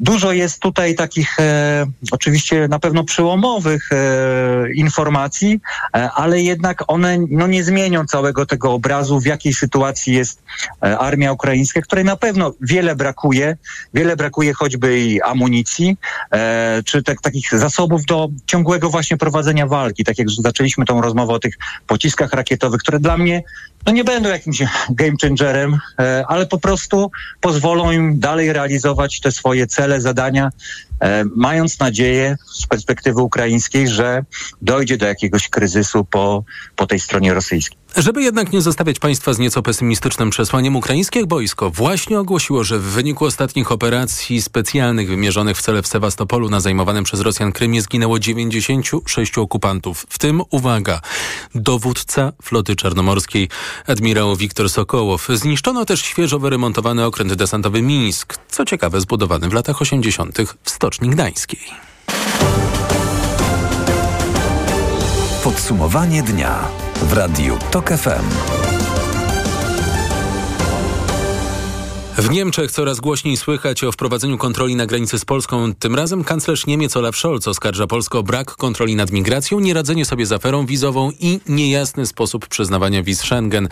[0.00, 5.60] Dużo jest tutaj takich e, oczywiście na pewno przełomowych e, informacji,
[5.96, 10.42] e, ale jednak one no, nie zmienią całego tego obrazu, w jakiej sytuacji jest
[10.82, 13.56] e, armia ukraińska, której na pewno wiele brakuje.
[13.94, 15.96] Wiele brakuje choćby i amunicji,
[16.32, 20.04] e, czy tak, takich zasobów do ciągłego właśnie prowadzenia walki.
[20.04, 21.54] Tak jak zaczęliśmy tą rozmowę o tych
[21.86, 23.42] pociskach rakietowych, które dla mnie
[23.86, 27.10] no nie będą jakimś game changerem, e, ale po prostu
[27.40, 30.50] pozwolą im dalej realizować te swoje cele, zadania,
[31.00, 34.24] e, mając nadzieję z perspektywy ukraińskiej, że
[34.62, 36.44] dojdzie do jakiegoś kryzysu po,
[36.76, 37.78] po tej stronie rosyjskiej.
[37.98, 42.82] Żeby jednak nie zostawiać państwa z nieco pesymistycznym przesłaniem, ukraińskie wojsko właśnie ogłosiło, że w
[42.82, 48.18] wyniku ostatnich operacji specjalnych wymierzonych w cele w Sewastopolu na zajmowanym przez Rosjan Krymie zginęło
[48.18, 50.06] 96 okupantów.
[50.08, 51.00] W tym, uwaga,
[51.54, 53.48] dowódca floty czarnomorskiej,
[53.86, 55.28] admirał Wiktor Sokołow.
[55.34, 60.38] Zniszczono też świeżo wyremontowany okręt desantowy Mińsk, co ciekawe zbudowany w latach 80.
[60.62, 61.60] w Stoczni Gdańskiej.
[65.44, 68.58] Podsumowanie dnia w Radiu TOK FM.
[72.18, 75.74] W Niemczech coraz głośniej słychać o wprowadzeniu kontroli na granicy z Polską.
[75.74, 80.26] Tym razem kanclerz Niemiec Olaf Scholz oskarża Polskę o brak kontroli nad migracją, nieradzenie sobie
[80.26, 83.68] z aferą wizową i niejasny sposób przyznawania wiz Schengen.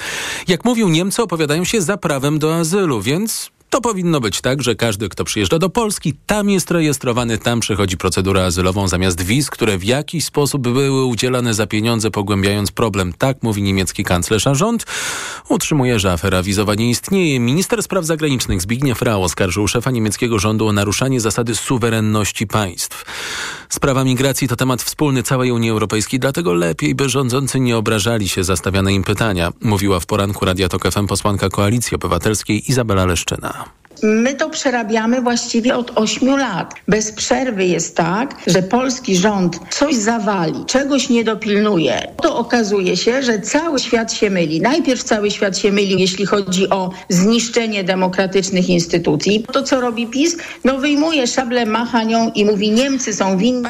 [0.48, 4.74] Jak mówił Niemcy opowiadają się za prawem do azylu, więc to powinno być tak, że
[4.74, 9.78] każdy, kto przyjeżdża do Polski, tam jest rejestrowany, tam przechodzi procedurę azylową zamiast wiz, które
[9.78, 13.12] w jakiś sposób były udzielane za pieniądze, pogłębiając problem.
[13.18, 14.86] Tak mówi niemiecki kanclerz, a rząd
[15.48, 17.40] utrzymuje, że afera wizowa nie istnieje.
[17.40, 23.04] Minister spraw zagranicznych Zbigniew Rau oskarżył szefa niemieckiego rządu o naruszanie zasady suwerenności państw.
[23.68, 28.44] Sprawa migracji to temat wspólny całej Unii Europejskiej, dlatego lepiej, by rządzący nie obrażali się
[28.44, 33.55] za stawiane im pytania, mówiła w poranku Radia Tok FM posłanka Koalicji Obywatelskiej Izabela Leszczyna.
[34.02, 36.74] My to przerabiamy właściwie od ośmiu lat.
[36.88, 42.12] Bez przerwy jest tak, że polski rząd coś zawali, czegoś nie dopilnuje.
[42.22, 44.60] To okazuje się, że cały świat się myli.
[44.60, 49.44] Najpierw cały świat się myli, jeśli chodzi o zniszczenie demokratycznych instytucji.
[49.52, 53.68] To, co robi PiS, no wyjmuje szablę machanią i mówi Niemcy są winni.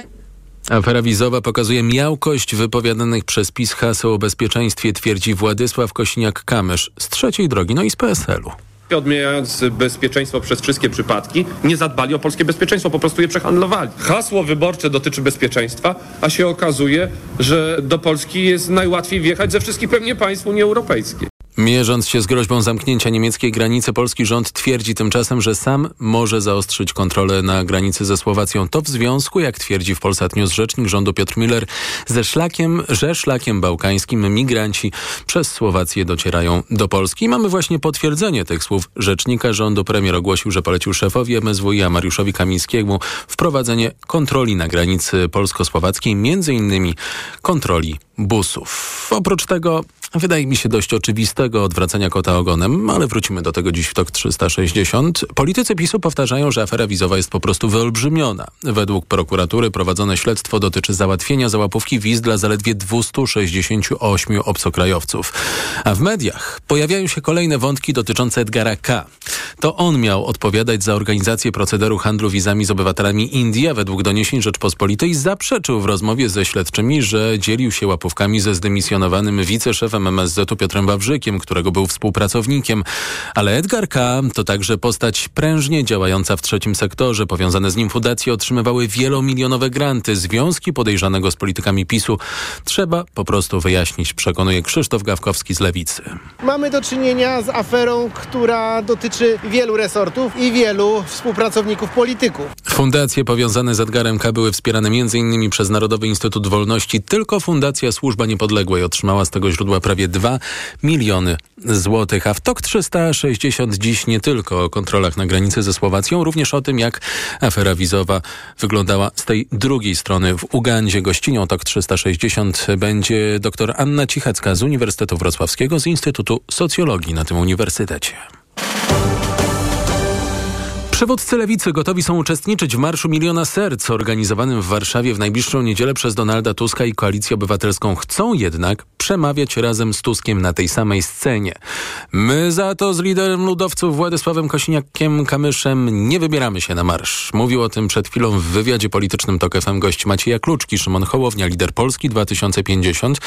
[0.70, 7.48] Afera wizowa pokazuje miałkość wypowiadanych przez PiS haseł o bezpieczeństwie, twierdzi Władysław Kośniak-Kamysz z trzeciej
[7.48, 8.50] drogi, no i z PSL-u
[8.94, 13.90] odmieniając bezpieczeństwo przez wszystkie przypadki, nie zadbali o polskie bezpieczeństwo, po prostu je przehandlowali.
[13.98, 17.08] Hasło wyborcze dotyczy bezpieczeństwa, a się okazuje,
[17.38, 21.35] że do Polski jest najłatwiej wjechać ze wszystkich pewnie państw Unii Europejskiej.
[21.58, 26.92] Mierząc się z groźbą zamknięcia niemieckiej granicy, polski rząd twierdzi tymczasem, że sam może zaostrzyć
[26.92, 28.68] kontrolę na granicy ze Słowacją.
[28.68, 31.66] To w związku, jak twierdzi w Polsat News rzecznik rządu Piotr Miller,
[32.06, 34.92] ze szlakiem, że szlakiem bałkańskim migranci
[35.26, 37.24] przez Słowację docierają do Polski.
[37.24, 39.84] I mamy właśnie potwierdzenie tych słów rzecznika rządu.
[39.84, 46.94] Premier ogłosił, że polecił szefowi MSWiA Mariuszowi Kamińskiemu wprowadzenie kontroli na granicy polsko-słowackiej, między innymi
[47.42, 49.08] kontroli busów.
[49.10, 49.84] Oprócz tego
[50.14, 54.10] wydaje mi się dość oczywistego odwracania kota ogonem, ale wrócimy do tego dziś w TOK
[54.10, 55.24] 360.
[55.34, 58.46] Politycy PiSu powtarzają, że afera wizowa jest po prostu wyolbrzymiona.
[58.62, 65.32] Według prokuratury prowadzone śledztwo dotyczy załatwienia załapówki wiz dla zaledwie 268 obcokrajowców.
[65.84, 69.06] A w mediach pojawiają się kolejne wątki dotyczące Edgara K.
[69.60, 74.42] To on miał odpowiadać za organizację procederu handlu wizami z obywatelami Indii, a według doniesień
[74.42, 80.86] Rzeczpospolitej zaprzeczył w rozmowie ze śledczymi, że dzielił się łapówkami ze zdymisjonowanym wiceszefem MSZ-u Piotrem
[80.86, 82.84] Wawrzykiem, którego był współpracownikiem.
[83.34, 84.22] Ale Edgar K.
[84.34, 87.26] to także postać prężnie działająca w trzecim sektorze.
[87.26, 90.16] Powiązane z nim fundacje otrzymywały wielomilionowe granty.
[90.16, 92.18] Związki podejrzanego z politykami PiSu
[92.64, 96.02] trzeba po prostu wyjaśnić, przekonuje Krzysztof Gawkowski z Lewicy.
[96.42, 102.46] Mamy do czynienia z aferą, która dotyczy wielu resortów i wielu współpracowników polityków.
[102.68, 104.32] Fundacje powiązane z Edgarem K.
[104.32, 105.50] były wspierane m.in.
[105.50, 107.02] przez Narodowy Instytut Wolności.
[107.02, 110.38] Tylko Fundacja Służba Niepodległej otrzymała z tego źródła prawie 2
[110.82, 112.26] miliony złotych.
[112.26, 116.62] A w TOK 360 dziś nie tylko o kontrolach na granicy ze Słowacją, również o
[116.62, 117.00] tym, jak
[117.40, 118.20] afera wizowa
[118.58, 121.02] wyglądała z tej drugiej strony w Ugandzie.
[121.02, 127.36] Gościnią TOK 360 będzie dr Anna Cichacka z Uniwersytetu Wrocławskiego z Instytutu Socjologii na tym
[127.38, 128.12] uniwersytecie.
[130.96, 135.94] Przywódcy lewicy gotowi są uczestniczyć w Marszu Miliona Serc organizowanym w Warszawie w najbliższą niedzielę
[135.94, 137.94] przez Donalda Tuska i Koalicję Obywatelską.
[137.94, 141.54] Chcą jednak przemawiać razem z Tuskiem na tej samej scenie.
[142.12, 147.30] My za to z liderem ludowców Władysławem Kosiniakiem-Kamyszem nie wybieramy się na marsz.
[147.34, 151.46] Mówił o tym przed chwilą w wywiadzie politycznym TOK FM gość Macieja Kluczki, Szymon Hołownia,
[151.46, 153.18] lider Polski 2050,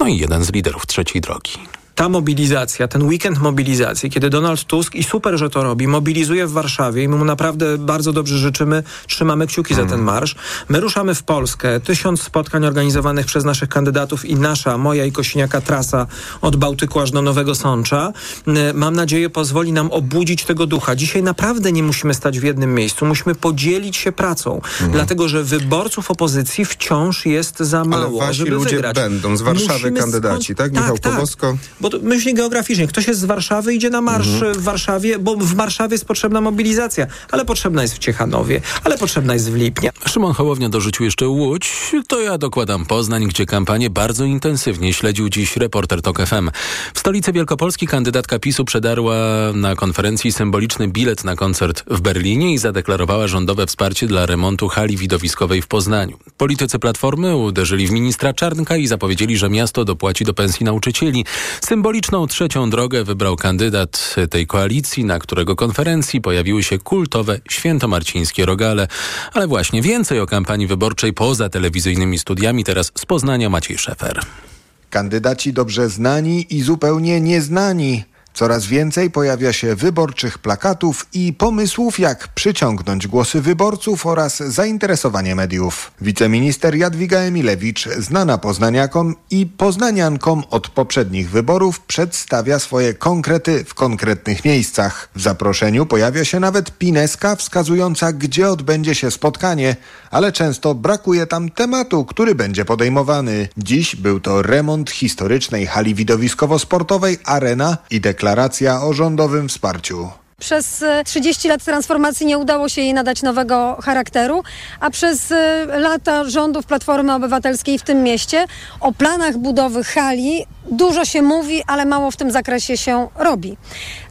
[0.00, 1.77] no i jeden z liderów trzeciej drogi.
[1.98, 6.52] Ta mobilizacja, ten weekend mobilizacji, kiedy Donald Tusk i super, że to robi, mobilizuje w
[6.52, 10.34] Warszawie i my mu naprawdę bardzo dobrze życzymy, trzymamy kciuki za ten marsz.
[10.68, 15.60] My ruszamy w Polskę, tysiąc spotkań organizowanych przez naszych kandydatów i nasza, moja i Kosiniaka
[15.60, 16.06] trasa
[16.40, 18.12] od Bałtyku aż do Nowego Sącza,
[18.74, 20.96] mam nadzieję pozwoli nam obudzić tego ducha.
[20.96, 24.92] Dzisiaj naprawdę nie musimy stać w jednym miejscu, musimy podzielić się pracą, mhm.
[24.92, 28.96] dlatego że wyborców opozycji wciąż jest za mało, Ale wasi żeby ludzie wygrać.
[28.96, 30.58] będą z Warszawy Musimy kandydaci, skąd...
[30.58, 30.72] tak?
[30.72, 31.50] Michał tak, Kowosko?
[31.50, 31.87] Tak.
[31.88, 32.86] Bo to myśli geograficznie.
[32.86, 34.54] Ktoś jest z Warszawy, idzie na marsz mhm.
[34.54, 39.34] w Warszawie, bo w Warszawie jest potrzebna mobilizacja, ale potrzebna jest w Ciechanowie, ale potrzebna
[39.34, 39.90] jest w Lipnie.
[40.06, 41.92] Szymon Hołownia dorzucił jeszcze Łódź.
[42.08, 46.50] To ja dokładam Poznań, gdzie kampanię bardzo intensywnie śledził dziś reporter TOK FM.
[46.94, 49.16] W stolicy Wielkopolski kandydatka PiSu przedarła
[49.54, 54.96] na konferencji symboliczny bilet na koncert w Berlinie i zadeklarowała rządowe wsparcie dla remontu hali
[54.96, 56.18] widowiskowej w Poznaniu.
[56.36, 61.24] Politycy Platformy uderzyli w ministra Czarnka i zapowiedzieli, że miasto dopłaci do pensji nauczycieli.
[61.68, 68.88] Symboliczną trzecią drogę wybrał kandydat tej koalicji, na którego konferencji pojawiły się kultowe świętomarcińskie rogale.
[69.34, 74.20] Ale właśnie więcej o kampanii wyborczej poza telewizyjnymi studiami teraz z Poznania Maciej Szefer.
[74.90, 78.04] Kandydaci dobrze znani i zupełnie nieznani.
[78.38, 85.92] Coraz więcej pojawia się wyborczych plakatów i pomysłów, jak przyciągnąć głosy wyborców oraz zainteresowanie mediów.
[86.00, 94.44] Wiceminister Jadwiga Emilewicz, znana poznaniakom i poznaniankom od poprzednich wyborów, przedstawia swoje konkrety w konkretnych
[94.44, 95.08] miejscach.
[95.14, 99.76] W zaproszeniu pojawia się nawet pineska wskazująca, gdzie odbędzie się spotkanie,
[100.10, 103.48] ale często brakuje tam tematu, który będzie podejmowany.
[103.56, 110.08] Dziś był to remont historycznej hali widowiskowo-sportowej Arena i deklaracja deklaracja o rządowym wsparciu.
[110.38, 114.42] Przez 30 e, lat transformacji nie udało się jej nadać nowego charakteru,
[114.80, 118.46] a przez e, lata rządów Platformy Obywatelskiej w tym mieście
[118.80, 123.56] o planach budowy hali dużo się mówi, ale mało w tym zakresie się robi.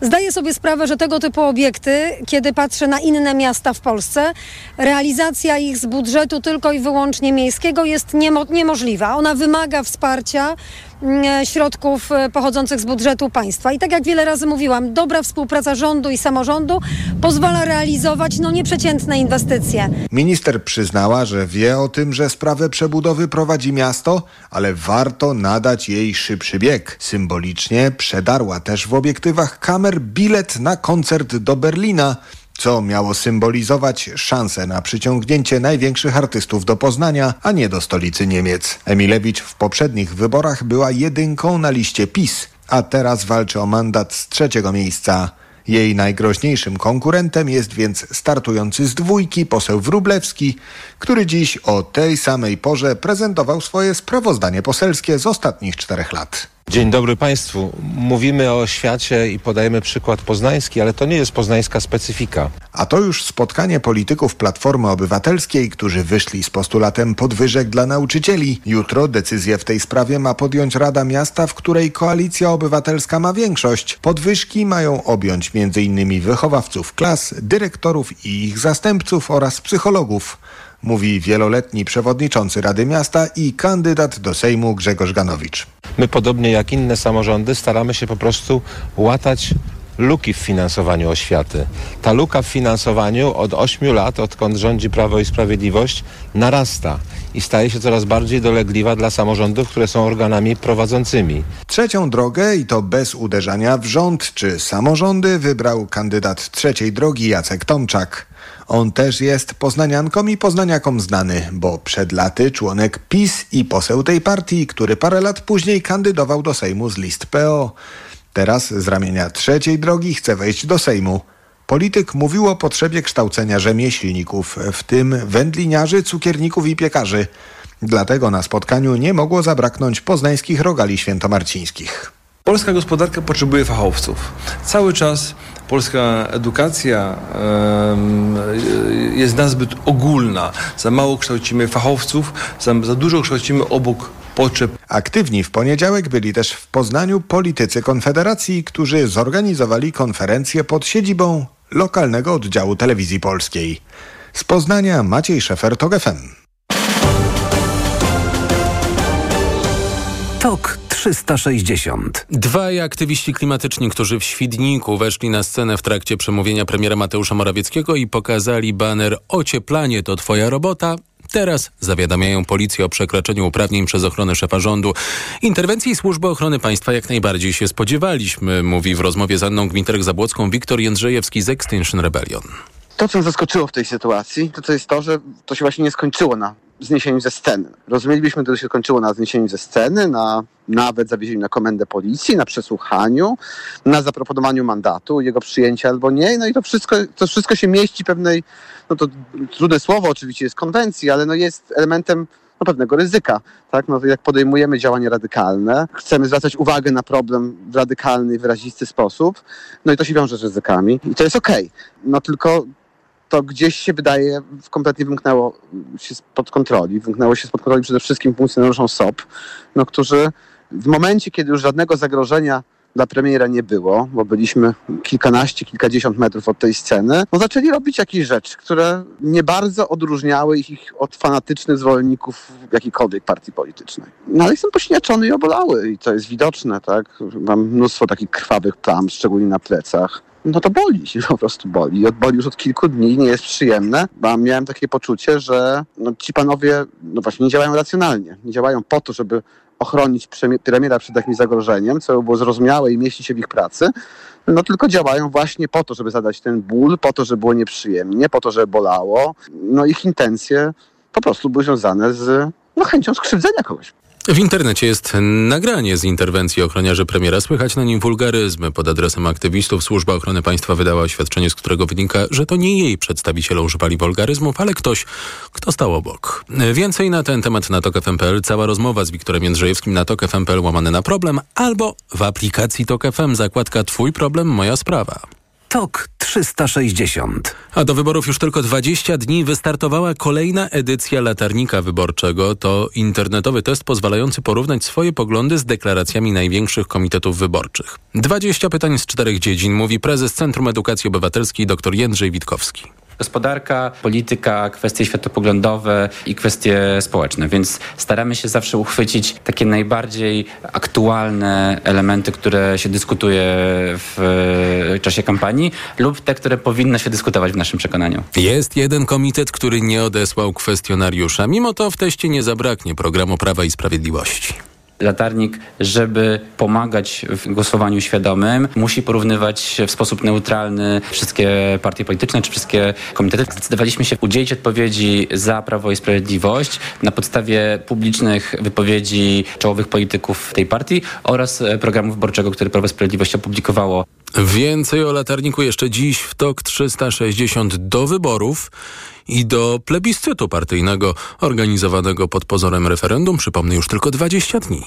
[0.02, 4.34] Zdaję sobie sprawę, że tego typu obiekty, kiedy patrzę na inne miasta w Polsce,
[4.78, 9.16] realizacja ich z budżetu tylko i wyłącznie miejskiego jest niemo niemożliwa.
[9.16, 10.56] Ona wymaga wsparcia
[11.02, 13.74] mm, środków e, pochodzących z budżetu państwa.
[13.74, 16.80] I tak jak wiele razy mówiłam, dobra współpraca rządu i samorządu
[17.22, 19.90] pozwala realizować no, nieprzeciętne inwestycje.
[20.12, 24.22] Minister przyznała, że wie o tym, że sprawę przebudowy prowadzi miasto,
[24.52, 26.98] ale warto nadać jej szybszy bieg.
[27.00, 32.16] Symbolicznie przedarła też w obiektywach kamer bilet na koncert do Berlina
[32.58, 38.80] co miało symbolizować szansę na przyciągnięcie największych artystów do Poznania, a nie do stolicy Niemiec.
[38.86, 44.28] Emilewicz w poprzednich wyborach była jedynką na liście PiS, a teraz walczy o mandat z
[44.28, 45.32] trzeciego miejsca.
[45.68, 50.56] Jej najgroźniejszym konkurentem jest więc startujący z dwójki poseł Wrublewski,
[51.00, 56.57] który dziś o tej samej porze prezentował swoje sprawozdanie poselskie z ostatnich czterech lat.
[56.70, 57.74] Dzień dobry Państwu.
[57.96, 62.50] Mówimy o świecie i podajemy przykład poznański, ale to nie jest poznańska specyfika.
[62.72, 68.62] A to już spotkanie polityków Platformy Obywatelskiej, którzy wyszli z postulatem podwyżek dla nauczycieli.
[68.66, 74.00] Jutro decyzję w tej sprawie ma podjąć Rada Miasta, w której Koalicja Obywatelska ma większość.
[74.02, 76.22] Podwyżki mają objąć m.in.
[76.22, 80.38] wychowawców klas, dyrektorów i ich zastępców oraz psychologów
[80.84, 85.68] mówi wieloletni przewodniczący Rady Miasta i kandydat do Sejmu Grzegorz Ganowicz.
[85.98, 88.62] My podobnie jak inne samorządy staramy się po prostu
[88.98, 89.54] łatać
[89.98, 91.66] luki w finansowaniu oświaty.
[92.02, 96.04] Ta luka w finansowaniu od 8 lat, odkąd rządzi Prawo i Sprawiedliwość,
[96.36, 97.00] narasta
[97.34, 101.44] i staje się coraz bardziej dolegliwa dla samorządów, które są organami prowadzącymi.
[101.68, 107.66] Trzecią drogę, i to bez uderzania w rząd czy samorządy, wybrał kandydat trzeciej drogi Jacek
[107.66, 108.27] Tomczak.
[108.68, 114.22] On też jest poznaniankom i poznaniakom znany, bo przed laty członek PiS i poseł tej
[114.22, 117.74] partii, który parę lat później kandydował do Sejmu z list PO.
[118.34, 121.22] Teraz z ramienia trzeciej drogi chce wejść do Sejmu.
[121.68, 127.28] Polityk mówił o potrzebie kształcenia rzemieślników, w tym wędliniarzy, cukierników i piekarzy.
[127.82, 132.12] Dlatego na spotkaniu nie mogło zabraknąć poznańskich rogali świętomarcińskich.
[132.44, 134.32] Polska gospodarka potrzebuje fachowców.
[134.66, 135.36] Cały czas
[135.68, 137.16] polska edukacja
[139.16, 140.52] jest nazbyt ogólna.
[140.78, 144.72] Za mało kształcimy fachowców, za, za dużo kształcimy obok potrzeb.
[144.90, 152.34] Aktywni w poniedziałek byli też w Poznaniu politycy Konfederacji, którzy zorganizowali konferencję pod siedzibą lokalnego
[152.34, 153.82] oddziału telewizji polskiej.
[154.34, 156.18] Z Poznania Maciej Szefer, TOG FM.
[160.40, 162.26] TOK 360.
[162.30, 167.96] Dwaj aktywiści klimatyczni, którzy w Świdniku weszli na scenę w trakcie przemówienia premiera Mateusza Morawieckiego
[167.96, 170.96] i pokazali baner Ocieplanie to twoja robota,
[171.32, 174.94] Teraz zawiadamiają policję o przekroczeniu uprawnień przez ochronę szefa rządu.
[175.42, 180.80] Interwencji Służby Ochrony Państwa jak najbardziej się spodziewaliśmy, mówi w rozmowie z Anną Gwinterek-Zabłocką Wiktor
[180.80, 182.42] Jędrzejewski z Extinction Rebellion.
[182.98, 185.92] To, co zaskoczyło w tej sytuacji, to, to jest to, że to się właśnie nie
[185.92, 187.70] skończyło na zniesieniu ze sceny.
[187.88, 192.46] Rozumielibyśmy, to się kończyło na zniesieniu ze sceny, na nawet zawiezieniu na komendę policji, na
[192.46, 193.38] przesłuchaniu,
[193.86, 196.38] na zaproponowaniu mandatu, jego przyjęcia albo nie.
[196.38, 198.44] No i to wszystko, to wszystko się mieści pewnej,
[198.90, 199.08] no to
[199.52, 202.28] trudne słowo oczywiście jest konwencji, ale no jest elementem
[202.60, 203.42] no, pewnego ryzyka.
[203.72, 203.88] Tak?
[203.88, 209.42] No, jak podejmujemy działania radykalne, chcemy zwracać uwagę na problem w radykalny wyrazisty sposób,
[209.86, 211.66] no i to się wiąże z ryzykami i to jest okej.
[211.66, 211.80] Okay.
[212.04, 212.66] No tylko
[213.30, 215.58] to gdzieś się wydaje, kompletnie wymknęło
[215.98, 217.00] się spod kontroli.
[217.00, 219.22] Wymknęło się spod kontroli przede wszystkim funkcjonariuszom SOP,
[219.76, 220.32] no, którzy
[220.72, 222.64] w momencie, kiedy już żadnego zagrożenia
[222.96, 227.98] dla premiera nie było, bo byliśmy kilkanaście, kilkadziesiąt metrów od tej sceny, no zaczęli robić
[227.98, 234.08] jakieś rzeczy, które nie bardzo odróżniały ich od fanatycznych zwolenników jakiejkolwiek partii politycznej.
[234.28, 237.20] No ale jestem pośniaczony i obolały i to jest widoczne, tak?
[237.40, 242.06] Mam mnóstwo takich krwawych plam, szczególnie na plecach no to boli, po prostu boli.
[242.12, 246.34] Boli już od kilku dni, nie jest przyjemne, bo miałem takie poczucie, że no, ci
[246.34, 248.38] panowie no właśnie nie działają racjonalnie.
[248.44, 249.42] Nie działają po to, żeby
[249.80, 250.30] ochronić
[250.64, 253.90] premiera przed jakimś zagrożeniem, co było zrozumiałe i mieści się w ich pracy,
[254.48, 258.30] no tylko działają właśnie po to, żeby zadać ten ból, po to, żeby było nieprzyjemnie,
[258.30, 259.36] po to, żeby bolało.
[259.54, 260.74] No ich intencje
[261.14, 263.94] po prostu były związane z no, chęcią skrzywdzenia kogoś.
[264.28, 267.42] W internecie jest nagranie z interwencji ochroniarzy premiera.
[267.42, 268.72] Słychać na nim wulgaryzmy.
[268.72, 272.98] Pod adresem aktywistów Służba Ochrony Państwa wydała oświadczenie, z którego wynika, że to nie jej
[272.98, 275.06] przedstawiciele używali wulgaryzmów, ale ktoś,
[275.52, 276.46] kto stał obok.
[276.74, 277.96] Więcej na ten temat na TOK.
[278.44, 280.22] Cała rozmowa z Wiktorem Jędrzejewskim na TOK
[280.62, 285.37] łamane na problem albo w aplikacji TOK FM zakładka Twój problem, moja sprawa.
[285.70, 287.56] TOK 360.
[287.76, 292.56] A do wyborów już tylko 20 dni wystartowała kolejna edycja latarnika wyborczego.
[292.56, 297.98] To internetowy test pozwalający porównać swoje poglądy z deklaracjami największych komitetów wyborczych.
[298.16, 302.84] 20 pytań z czterech dziedzin, mówi prezes Centrum Edukacji Obywatelskiej dr Jędrzej Witkowski
[303.18, 311.82] gospodarka, polityka, kwestie światopoglądowe i kwestie społeczne, więc staramy się zawsze uchwycić takie najbardziej aktualne
[311.84, 313.44] elementy, które się dyskutuje
[313.98, 318.24] w czasie kampanii lub te, które powinno się dyskutować w naszym przekonaniu.
[318.36, 321.48] Jest jeden komitet, który nie odesłał kwestionariusza.
[321.48, 324.67] Mimo to w teście nie zabraknie programu Prawa i Sprawiedliwości
[325.00, 331.50] latarnik, żeby pomagać w głosowaniu świadomym, musi porównywać w sposób neutralny wszystkie
[331.82, 333.44] partie polityczne czy wszystkie komitety.
[333.44, 340.66] Zdecydowaliśmy się udzielić odpowiedzi za Prawo i Sprawiedliwość na podstawie publicznych wypowiedzi czołowych polityków tej
[340.66, 344.06] partii oraz programu wyborczego, który Prawo i Sprawiedliwość opublikowało.
[344.38, 348.72] Więcej o latarniku jeszcze dziś w TOK 360 do wyborów
[349.28, 354.84] i do plebiscytu partyjnego organizowanego pod pozorem referendum, przypomnę już tylko 20 dni.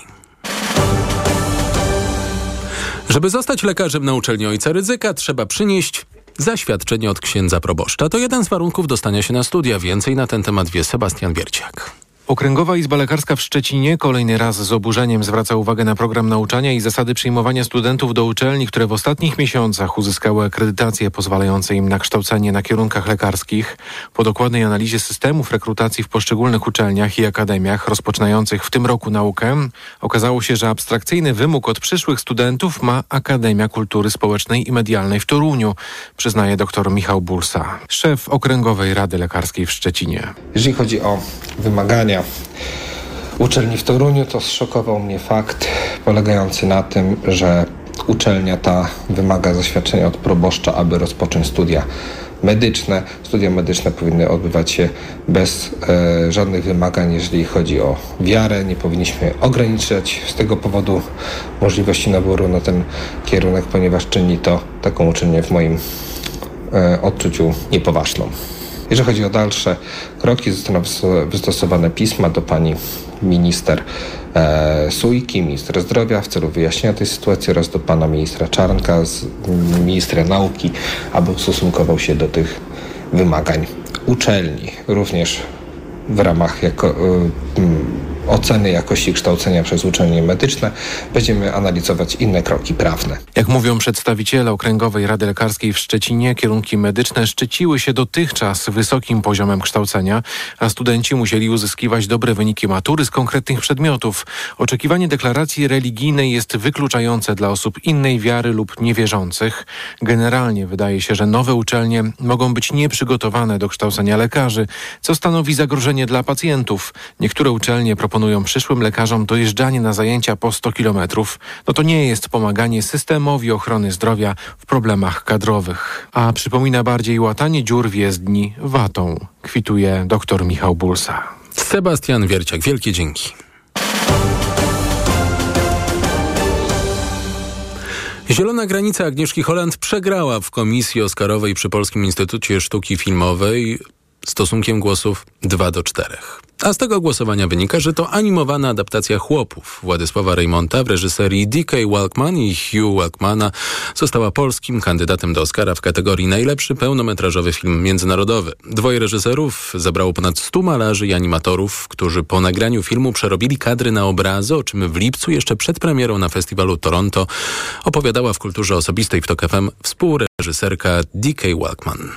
[3.09, 6.07] Żeby zostać lekarzem na uczelni ojca ryzyka, trzeba przynieść
[6.39, 8.09] zaświadczenie od księdza proboszcza.
[8.09, 9.79] To jeden z warunków dostania się na studia.
[9.79, 11.91] Więcej na ten temat wie Sebastian Wierciak.
[12.31, 16.81] Okręgowa Izba Lekarska w Szczecinie kolejny raz z oburzeniem zwraca uwagę na program nauczania i
[16.81, 22.53] zasady przyjmowania studentów do uczelni, które w ostatnich miesiącach uzyskały akredytację pozwalające im na kształcenie
[22.53, 23.77] na kierunkach lekarskich.
[24.15, 29.57] Po dokładnej analizie systemów rekrutacji w poszczególnych uczelniach i akademiach rozpoczynających w tym roku naukę,
[30.01, 35.27] okazało się, że abstrakcyjny wymóg od przyszłych studentów ma Akademia Kultury Społecznej i Medialnej w
[35.27, 35.75] Toruniu,
[36.17, 40.35] przyznaje dr Michał Bursa, szef Okręgowej Rady Lekarskiej w Szczecinie.
[40.55, 41.19] Jeżeli chodzi o
[41.59, 42.20] wymagania
[43.39, 45.69] uczelni w Toruniu, to zszokował mnie fakt
[46.05, 47.67] polegający na tym, że
[48.07, 51.83] uczelnia ta wymaga zaświadczenia od proboszcza, aby rozpocząć studia
[52.43, 53.03] medyczne.
[53.23, 54.89] Studia medyczne powinny odbywać się
[55.29, 58.65] bez e, żadnych wymagań, jeżeli chodzi o wiarę.
[58.65, 61.03] Nie powinniśmy ograniczać z tego powodu
[61.61, 62.85] możliwości naboru na ten
[63.27, 65.79] kierunek, ponieważ czyni to taką uczelnię w moim
[66.73, 68.29] e, odczuciu niepoważną.
[68.91, 69.77] Jeżeli chodzi o dalsze
[70.19, 70.83] kroki, zostaną
[71.27, 72.75] wystosowane pisma do pani
[73.23, 73.83] minister
[74.35, 79.27] e, Sujki, minister zdrowia w celu wyjaśnienia tej sytuacji oraz do pana ministra Czarnka, z,
[79.85, 80.71] ministra nauki,
[81.13, 82.61] aby ustosunkował się do tych
[83.13, 83.67] wymagań
[84.07, 84.71] uczelni.
[84.89, 85.43] Również
[86.09, 86.95] w ramach jako, y,
[88.31, 90.71] oceny jakości kształcenia przez uczelnie medyczne,
[91.15, 93.17] będziemy analizować inne kroki prawne.
[93.37, 99.61] Jak mówią przedstawiciele Okręgowej Rady Lekarskiej w Szczecinie, kierunki medyczne szczyciły się dotychczas wysokim poziomem
[99.61, 100.23] kształcenia,
[100.59, 104.27] a studenci musieli uzyskiwać dobre wyniki matury z konkretnych przedmiotów.
[104.59, 109.67] Oczekiwanie deklaracji religijnej jest wykluczające dla osób innej wiary lub niewierzących.
[110.03, 114.67] Generalnie wydaje się, że nowe uczelnie mogą być nieprzygotowane do kształcenia lekarzy,
[115.01, 116.95] co stanowi zagrożenie dla pacjentów.
[117.21, 121.39] Niektóre uczelnie proponują przyszłym lekarzom dojeżdżanie na zajęcia po 100 kilometrów.
[121.67, 127.65] No to nie jest pomaganie systemowi ochrony zdrowia w problemach kadrowych, a przypomina bardziej łatanie
[127.65, 131.23] dziur w jezdni watą, kwituje dr Michał Bulsa.
[131.51, 133.31] Sebastian Wierciak, wielkie dzięki.
[138.31, 143.79] Zielona granica Agnieszki Holland przegrała w komisji Oscarowej przy Polskim Instytucie Sztuki Filmowej
[144.27, 146.17] stosunkiem głosów 2 do 4.
[146.63, 151.77] A z tego głosowania wynika, że to animowana adaptacja Chłopów Władysława Reymonta w reżyserii D.K.
[151.91, 153.53] Walkman i Hugh Walkmana
[153.95, 158.53] została polskim kandydatem do Oscara w kategorii najlepszy pełnometrażowy film międzynarodowy.
[158.65, 164.07] Dwoje reżyserów zebrało ponad 100 malarzy i animatorów, którzy po nagraniu filmu przerobili kadry na
[164.07, 167.27] obrazy, o czym w lipcu jeszcze przed premierą na festiwalu Toronto
[167.85, 171.49] opowiadała w kulturze osobistej w TOK FM współreżyserka D.K.
[171.61, 172.09] Walkman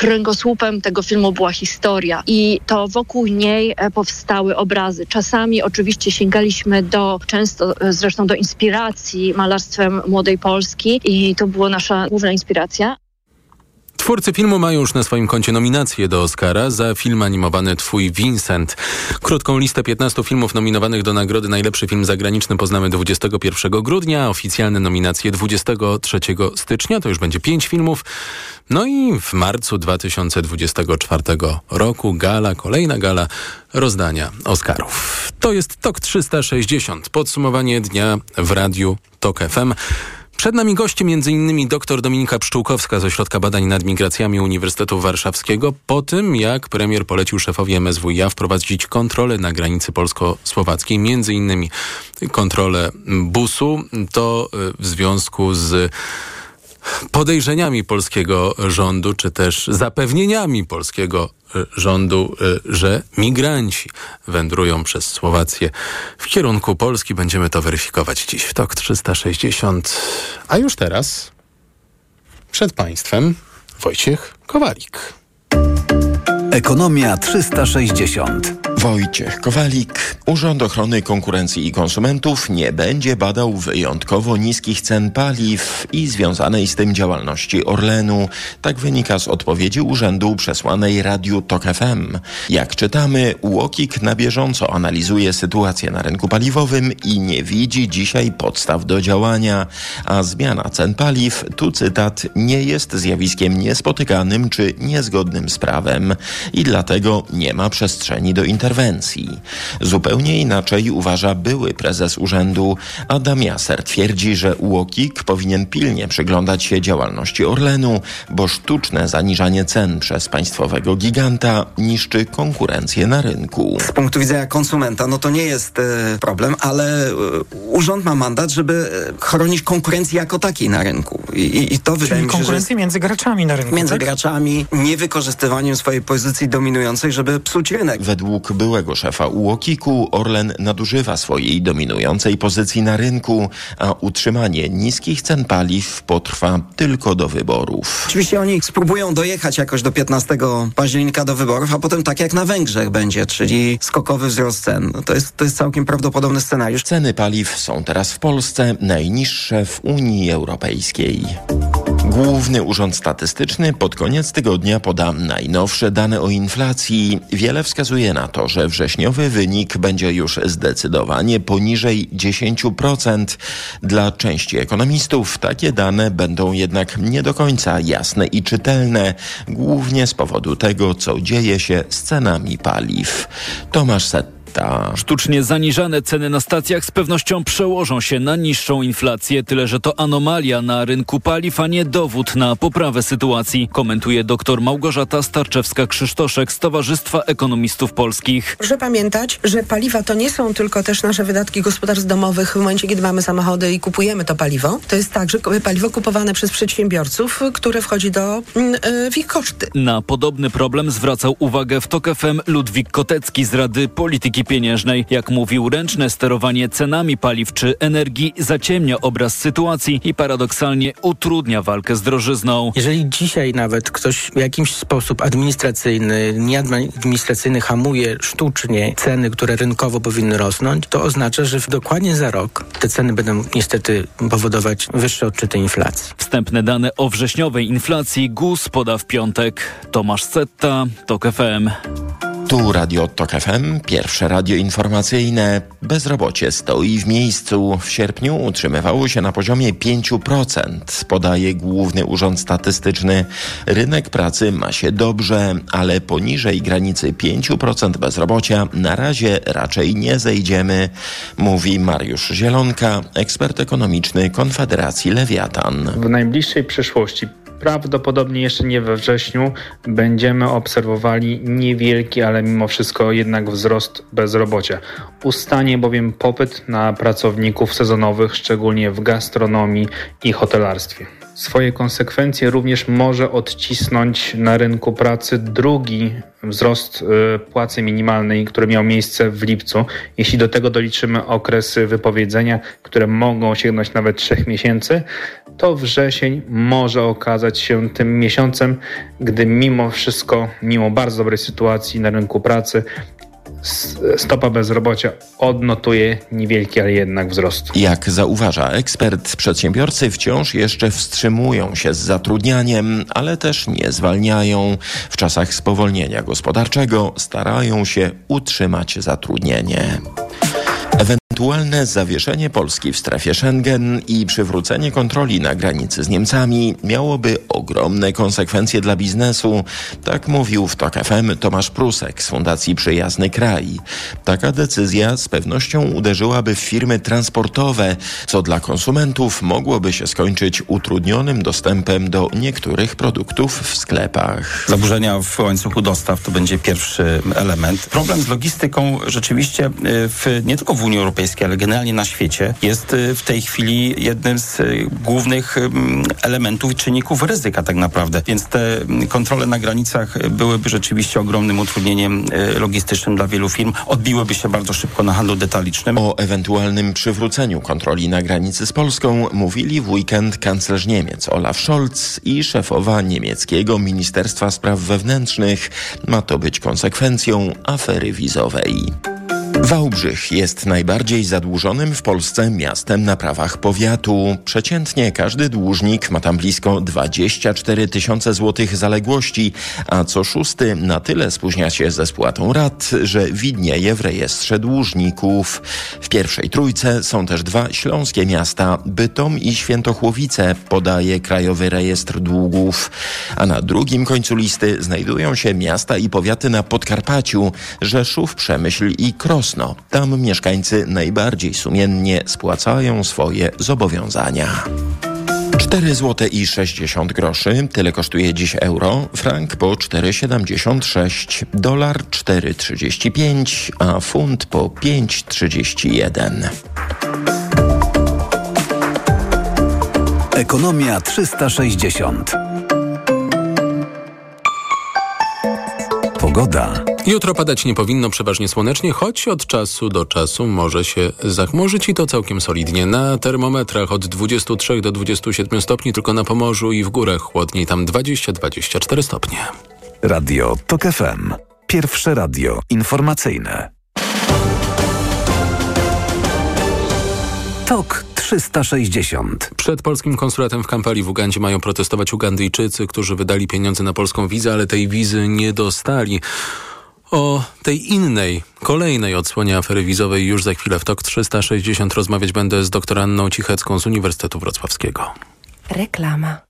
[0.00, 5.06] kręgosłupem tego filmu była historia i to wokół niej e, powstały obrazy.
[5.06, 11.68] Czasami oczywiście sięgaliśmy do, często e, zresztą do inspiracji malarstwem Młodej Polski i to była
[11.68, 12.96] nasza główna inspiracja.
[14.00, 18.76] Twórcy filmu mają już na swoim koncie nominację do Oscara za film animowany Twój Vincent.
[19.22, 25.30] Krótką listę 15 filmów nominowanych do nagrody Najlepszy Film Zagraniczny poznamy 21 grudnia, oficjalne nominacje
[25.30, 26.20] 23
[26.56, 28.04] stycznia, to już będzie 5 filmów.
[28.70, 31.22] No i w marcu 2024
[31.70, 33.26] roku gala, kolejna gala
[33.74, 35.32] rozdania Oscarów.
[35.40, 39.74] To jest TOK 360, podsumowanie dnia w radiu TOK FM.
[40.40, 41.68] Przed nami goście m.in.
[41.68, 47.38] dr Dominika Pszczółkowska z Ośrodka Badań nad Migracjami Uniwersytetu Warszawskiego po tym, jak premier polecił
[47.38, 51.68] szefowi MSWiA wprowadzić kontrolę na granicy polsko-słowackiej, m.in.
[52.32, 53.82] kontrolę busu.
[54.12, 55.92] To w związku z
[57.10, 63.90] podejrzeniami polskiego rządu, czy też zapewnieniami polskiego e, rządu, e, że migranci
[64.28, 65.70] wędrują przez Słowację
[66.18, 67.14] w kierunku Polski.
[67.14, 70.00] Będziemy to weryfikować dziś w TOK 360.
[70.48, 71.32] A już teraz
[72.52, 73.34] przed Państwem
[73.80, 74.98] Wojciech Kowalik.
[76.52, 78.69] Ekonomia 360.
[78.80, 80.16] Wojciech Kowalik.
[80.26, 86.74] Urząd Ochrony Konkurencji i Konsumentów nie będzie badał wyjątkowo niskich cen paliw i związanej z
[86.74, 88.28] tym działalności Orlenu.
[88.62, 92.18] Tak wynika z odpowiedzi urzędu przesłanej Radiu TOK FM.
[92.50, 98.86] Jak czytamy, UOKiK na bieżąco analizuje sytuację na rynku paliwowym i nie widzi dzisiaj podstaw
[98.86, 99.66] do działania.
[100.04, 106.14] A zmiana cen paliw, tu cytat, nie jest zjawiskiem niespotykanym czy niezgodnym z prawem
[106.52, 109.40] i dlatego nie ma przestrzeni do interwencji.
[109.80, 112.76] Zupełnie inaczej uważa były prezes urzędu.
[113.08, 120.00] Adam Jaser twierdzi, że UOKiK powinien pilnie przyglądać się działalności Orlenu, bo sztuczne zaniżanie cen
[120.00, 123.78] przez państwowego giganta niszczy konkurencję na rynku.
[123.88, 125.82] Z punktu widzenia konsumenta, no to nie jest e,
[126.20, 127.14] problem, ale e,
[127.66, 131.22] urząd ma mandat, żeby e, chronić konkurencję jako takiej na rynku.
[131.32, 133.74] I, i to Czyli wydaje mi się, konkurencję że między graczami na rynku.
[133.74, 134.00] między tak?
[134.00, 138.02] graczami, niewykorzystywaniem swojej pozycji dominującej, żeby psuć rynek.
[138.02, 145.44] Według byłego szefa UOKiK-u Orlen nadużywa swojej dominującej pozycji na rynku, a utrzymanie niskich cen
[145.44, 148.04] paliw potrwa tylko do wyborów.
[148.06, 150.38] Oczywiście oni spróbują dojechać jakoś do 15
[150.74, 154.90] października do wyborów, a potem tak jak na Węgrzech będzie, czyli skokowy wzrost cen.
[154.94, 156.82] No To jest, to jest całkiem prawdopodobny scenariusz.
[156.82, 161.24] Ceny paliw są teraz w Polsce najniższe w Unii Europejskiej.
[162.04, 167.20] Główny Urząd Statystyczny pod koniec tygodnia poda najnowsze dane o inflacji.
[167.32, 173.38] Wiele wskazuje na to, że wrześniowy wynik będzie już zdecydowanie poniżej 10%.
[173.82, 179.14] Dla części ekonomistów takie dane będą jednak nie do końca jasne i czytelne,
[179.48, 183.28] głównie z powodu tego, co dzieje się z cenami paliw.
[183.72, 184.04] Tomasz.
[184.96, 190.00] Sztucznie zaniżane ceny na stacjach z pewnością przełożą się na niższą inflację, tyle że to
[190.00, 196.58] anomalia na rynku paliw, a nie dowód na poprawę sytuacji, komentuje dr Małgorzata Starczewska-Krzysztoszek z
[196.58, 198.56] Towarzystwa Ekonomistów Polskich.
[198.58, 202.88] Proszę pamiętać, że paliwa to nie są tylko też nasze wydatki gospodarstw domowych w momencie,
[202.88, 204.80] kiedy mamy samochody i kupujemy to paliwo.
[204.88, 208.80] To jest także paliwo kupowane przez przedsiębiorców, które wchodzi do, mm,
[209.12, 209.68] w ich koszty.
[209.74, 215.06] Na podobny problem zwracał uwagę w TOK FM Ludwik Kotecki z Rady Polityki polityki pieniężnej.
[215.10, 221.96] Jak mówił, ręczne sterowanie cenami paliw czy energii zaciemnia obraz sytuacji i paradoksalnie utrudnia walkę
[221.96, 222.72] z drożyzną.
[222.76, 230.38] Jeżeli dzisiaj nawet ktoś w jakimś sposób administracyjny, nieadministracyjny hamuje sztucznie ceny, które rynkowo powinny
[230.38, 236.14] rosnąć, to oznacza, że dokładnie za rok te ceny będą niestety powodować wyższe odczyty inflacji.
[236.16, 239.62] Wstępne dane o wrześniowej inflacji GUS poda w piątek.
[239.90, 241.70] Tomasz Setta, TOK FM.
[242.50, 245.62] Tu Radio TOK FM, pierwsze radio informacyjne.
[245.82, 247.78] Bezrobocie stoi w miejscu.
[247.80, 253.24] W sierpniu utrzymywało się na poziomie 5%, podaje Główny Urząd Statystyczny.
[253.66, 260.88] Rynek pracy ma się dobrze, ale poniżej granicy 5% bezrobocia na razie raczej nie zejdziemy,
[261.36, 265.90] mówi Mariusz Zielonka, ekspert ekonomiczny Konfederacji Lewiatan.
[265.96, 267.26] W najbliższej przyszłości
[267.60, 274.78] prawdopodobnie jeszcze nie we wrześniu będziemy obserwowali niewielki, ale mimo wszystko jednak wzrost bezrobocia.
[275.24, 279.88] Ustanie bowiem popyt na pracowników sezonowych, szczególnie w gastronomii
[280.24, 281.06] i hotelarstwie.
[281.34, 288.84] Swoje konsekwencje również może odcisnąć na rynku pracy drugi wzrost y, płacy minimalnej, który miał
[288.84, 289.84] miejsce w lipcu.
[290.18, 295.02] Jeśli do tego doliczymy okresy wypowiedzenia, które mogą sięgnąć nawet trzech miesięcy,
[295.60, 298.76] to wrzesień może okazać się tym miesiącem,
[299.20, 302.84] gdy mimo wszystko, mimo bardzo dobrej sytuacji na rynku pracy,
[304.16, 307.76] stopa bezrobocia odnotuje niewielki, ale jednak wzrost.
[307.76, 314.76] Jak zauważa ekspert, przedsiębiorcy wciąż jeszcze wstrzymują się z zatrudnianiem, ale też nie zwalniają.
[315.10, 319.98] W czasach spowolnienia gospodarczego starają się utrzymać zatrudnienie.
[321.40, 328.12] Ewentualne zawieszenie Polski w strefie Schengen i przywrócenie kontroli na granicy z Niemcami miałoby ogromne
[328.12, 329.64] konsekwencje dla biznesu,
[330.04, 333.78] tak mówił w TOK FM Tomasz Prusek z Fundacji Przyjazny Kraj.
[334.24, 341.42] Taka decyzja z pewnością uderzyłaby w firmy transportowe, co dla konsumentów mogłoby się skończyć utrudnionym
[341.42, 344.64] dostępem do niektórych produktów w sklepach.
[344.68, 347.86] Zaburzenia w łańcuchu dostaw to będzie pierwszy element.
[347.86, 349.70] Problem z logistyką rzeczywiście y,
[350.08, 354.04] w, nie tylko w Unii Europejskiej, ale generalnie na świecie jest y, w tej chwili
[354.04, 355.56] jednym z y, głównych
[356.22, 358.22] elementów i czynników ryzyka tak naprawdę.
[358.26, 362.24] Więc te kontrole na granicach byłyby rzeczywiście ogromnym utrudnieniem
[362.58, 363.72] logistycznym dla wielu firm.
[363.86, 365.98] Odbiłyby się bardzo szybko na handlu detalicznym.
[365.98, 372.20] O ewentualnym przywróceniu kontroli na granicy z Polską mówili w weekend kanclerz Niemiec Olaf Scholz
[372.24, 375.70] i szefowa niemieckiego Ministerstwa Spraw Wewnętrznych.
[376.06, 379.19] Ma to być konsekwencją afery wizowej.
[379.62, 384.36] Wałbrzych jest najbardziej zadłużonym w Polsce miastem na prawach powiatu.
[384.44, 389.52] Przeciętnie każdy dłużnik ma tam blisko 24 tysiące złotych zaległości,
[389.86, 395.62] a co szósty na tyle spóźnia się ze spłatą rat, że widnieje w rejestrze dłużników.
[396.00, 402.90] W pierwszej trójce są też dwa śląskie miasta, Bytom i Świętochłowice, podaje Krajowy Rejestr Długów.
[403.36, 409.12] A na drugim końcu listy znajdują się miasta i powiaty na Podkarpaciu, Rzeszów, Przemyśl i
[409.12, 409.74] Kros Krosno.
[409.90, 414.64] Tam mieszkańcy najbardziej sumiennie spłacają swoje zobowiązania.
[415.58, 417.68] 4 zł i 60 groszy.
[417.72, 419.08] Tyle kosztuje dziś euro.
[419.16, 421.44] Frank po 4,76.
[421.54, 426.48] Dolar 4,35, a funt po 5,31.
[430.36, 432.32] Ekonomia 360.
[436.20, 436.89] Pogoda.
[437.06, 441.94] Jutro padać nie powinno przeważnie słonecznie, choć od czasu do czasu może się zachmurzyć i
[441.94, 442.86] to całkiem solidnie.
[442.86, 447.86] Na termometrach od 23 do 27 stopni, tylko na Pomorzu i w górach chłodniej, tam
[447.86, 449.38] 20-24 stopnie.
[450.02, 451.34] Radio TOK FM.
[451.66, 453.70] Pierwsze radio informacyjne.
[457.66, 459.50] TOK 360.
[459.56, 464.28] Przed polskim konsulatem w Kampali w Ugandzie mają protestować Ugandyjczycy, którzy wydali pieniądze na polską
[464.28, 466.20] wizę, ale tej wizy nie dostali.
[467.10, 472.64] O tej innej, kolejnej odsłonie afery wizowej już za chwilę w TOK 360 rozmawiać będę
[472.64, 475.14] z dr Anną Cichecką z Uniwersytetu Wrocławskiego.
[475.70, 476.49] Reklama.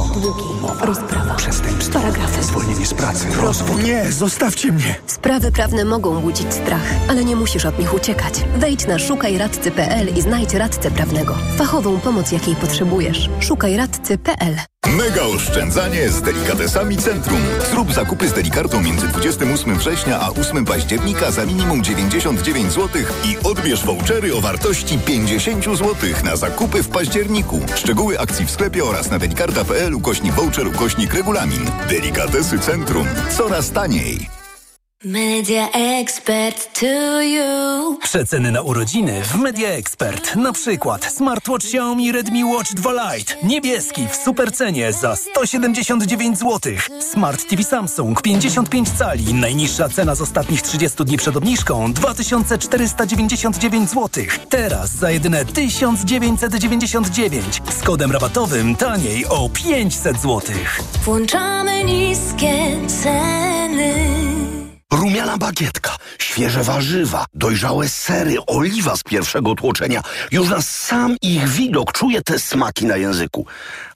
[0.00, 0.44] Długi,
[0.80, 3.82] rozprawa, przestępstwo, paragrafy, zwolnienie z pracy, rozwód.
[3.82, 4.94] Nie, zostawcie mnie!
[5.06, 8.34] Sprawy prawne mogą budzić strach, ale nie musisz od nich uciekać.
[8.56, 11.34] Wejdź na szukajradcy.pl i znajdź radcę prawnego.
[11.56, 13.30] Fachową pomoc, jakiej potrzebujesz.
[13.40, 17.40] Szukajradcy.pl Mega oszczędzanie z delikatesami Centrum.
[17.70, 23.36] Zrób zakupy z delikartą między 28 września a 8 października za minimum 99 zł i
[23.44, 27.60] odbierz vouchery o wartości 50 zł na zakupy w październiku.
[27.76, 31.70] Szczegóły akcji w sklepie oraz na delikarta.pl ukośnik voucher ukośnik regulamin.
[31.88, 33.06] Delikatesy Centrum.
[33.36, 34.41] Coraz taniej.
[35.04, 37.98] Media Expert to you.
[38.02, 40.36] Przeceny na urodziny w Media Expert.
[40.36, 43.34] Na przykład smartwatch Xiaomi Redmi Watch 2 Lite.
[43.42, 46.72] Niebieski w supercenie za 179 zł.
[47.00, 49.34] Smart TV Samsung 55 cali.
[49.34, 54.24] Najniższa cena z ostatnich 30 dni przed obniżką 2499 zł.
[54.48, 57.62] Teraz za jedyne 1999.
[57.70, 60.40] Z kodem rabatowym taniej o 500 zł.
[61.04, 64.51] Włączamy niskie ceny.
[64.92, 70.02] Rumiana bagietka, świeże warzywa, dojrzałe sery, oliwa z pierwszego tłoczenia.
[70.30, 73.46] Już na sam ich widok czuję te smaki na języku.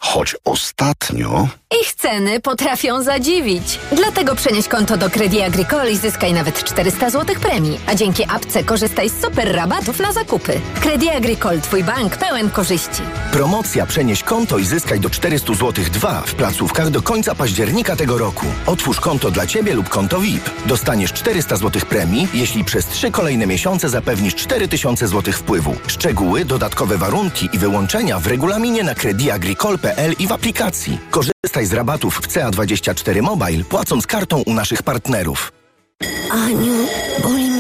[0.01, 1.49] Choć ostatnio...
[1.83, 3.79] Ich ceny potrafią zadziwić.
[3.93, 7.81] Dlatego przenieś konto do Credit Agricole i zyskaj nawet 400 zł premii.
[7.87, 10.61] A dzięki apce korzystaj z super rabatów na zakupy.
[10.81, 13.03] Credit Agricole, twój bank pełen korzyści.
[13.33, 18.19] Promocja Przenieś konto i zyskaj do 400 zł 2 w placówkach do końca października tego
[18.19, 18.47] roku.
[18.67, 20.51] Otwórz konto dla Ciebie lub konto VIP.
[20.87, 25.75] Dostaniesz 400 zł premii, jeśli przez 3 kolejne miesiące zapewnisz 4000 zł wpływu.
[25.87, 30.99] Szczegóły, dodatkowe warunki i wyłączenia w regulaminie na crediagricole.pl i w aplikacji.
[31.11, 35.53] Korzystaj z rabatów w CA24 Mobile, płacąc kartą u naszych partnerów.
[36.31, 36.87] Aniu,
[37.23, 37.56] boli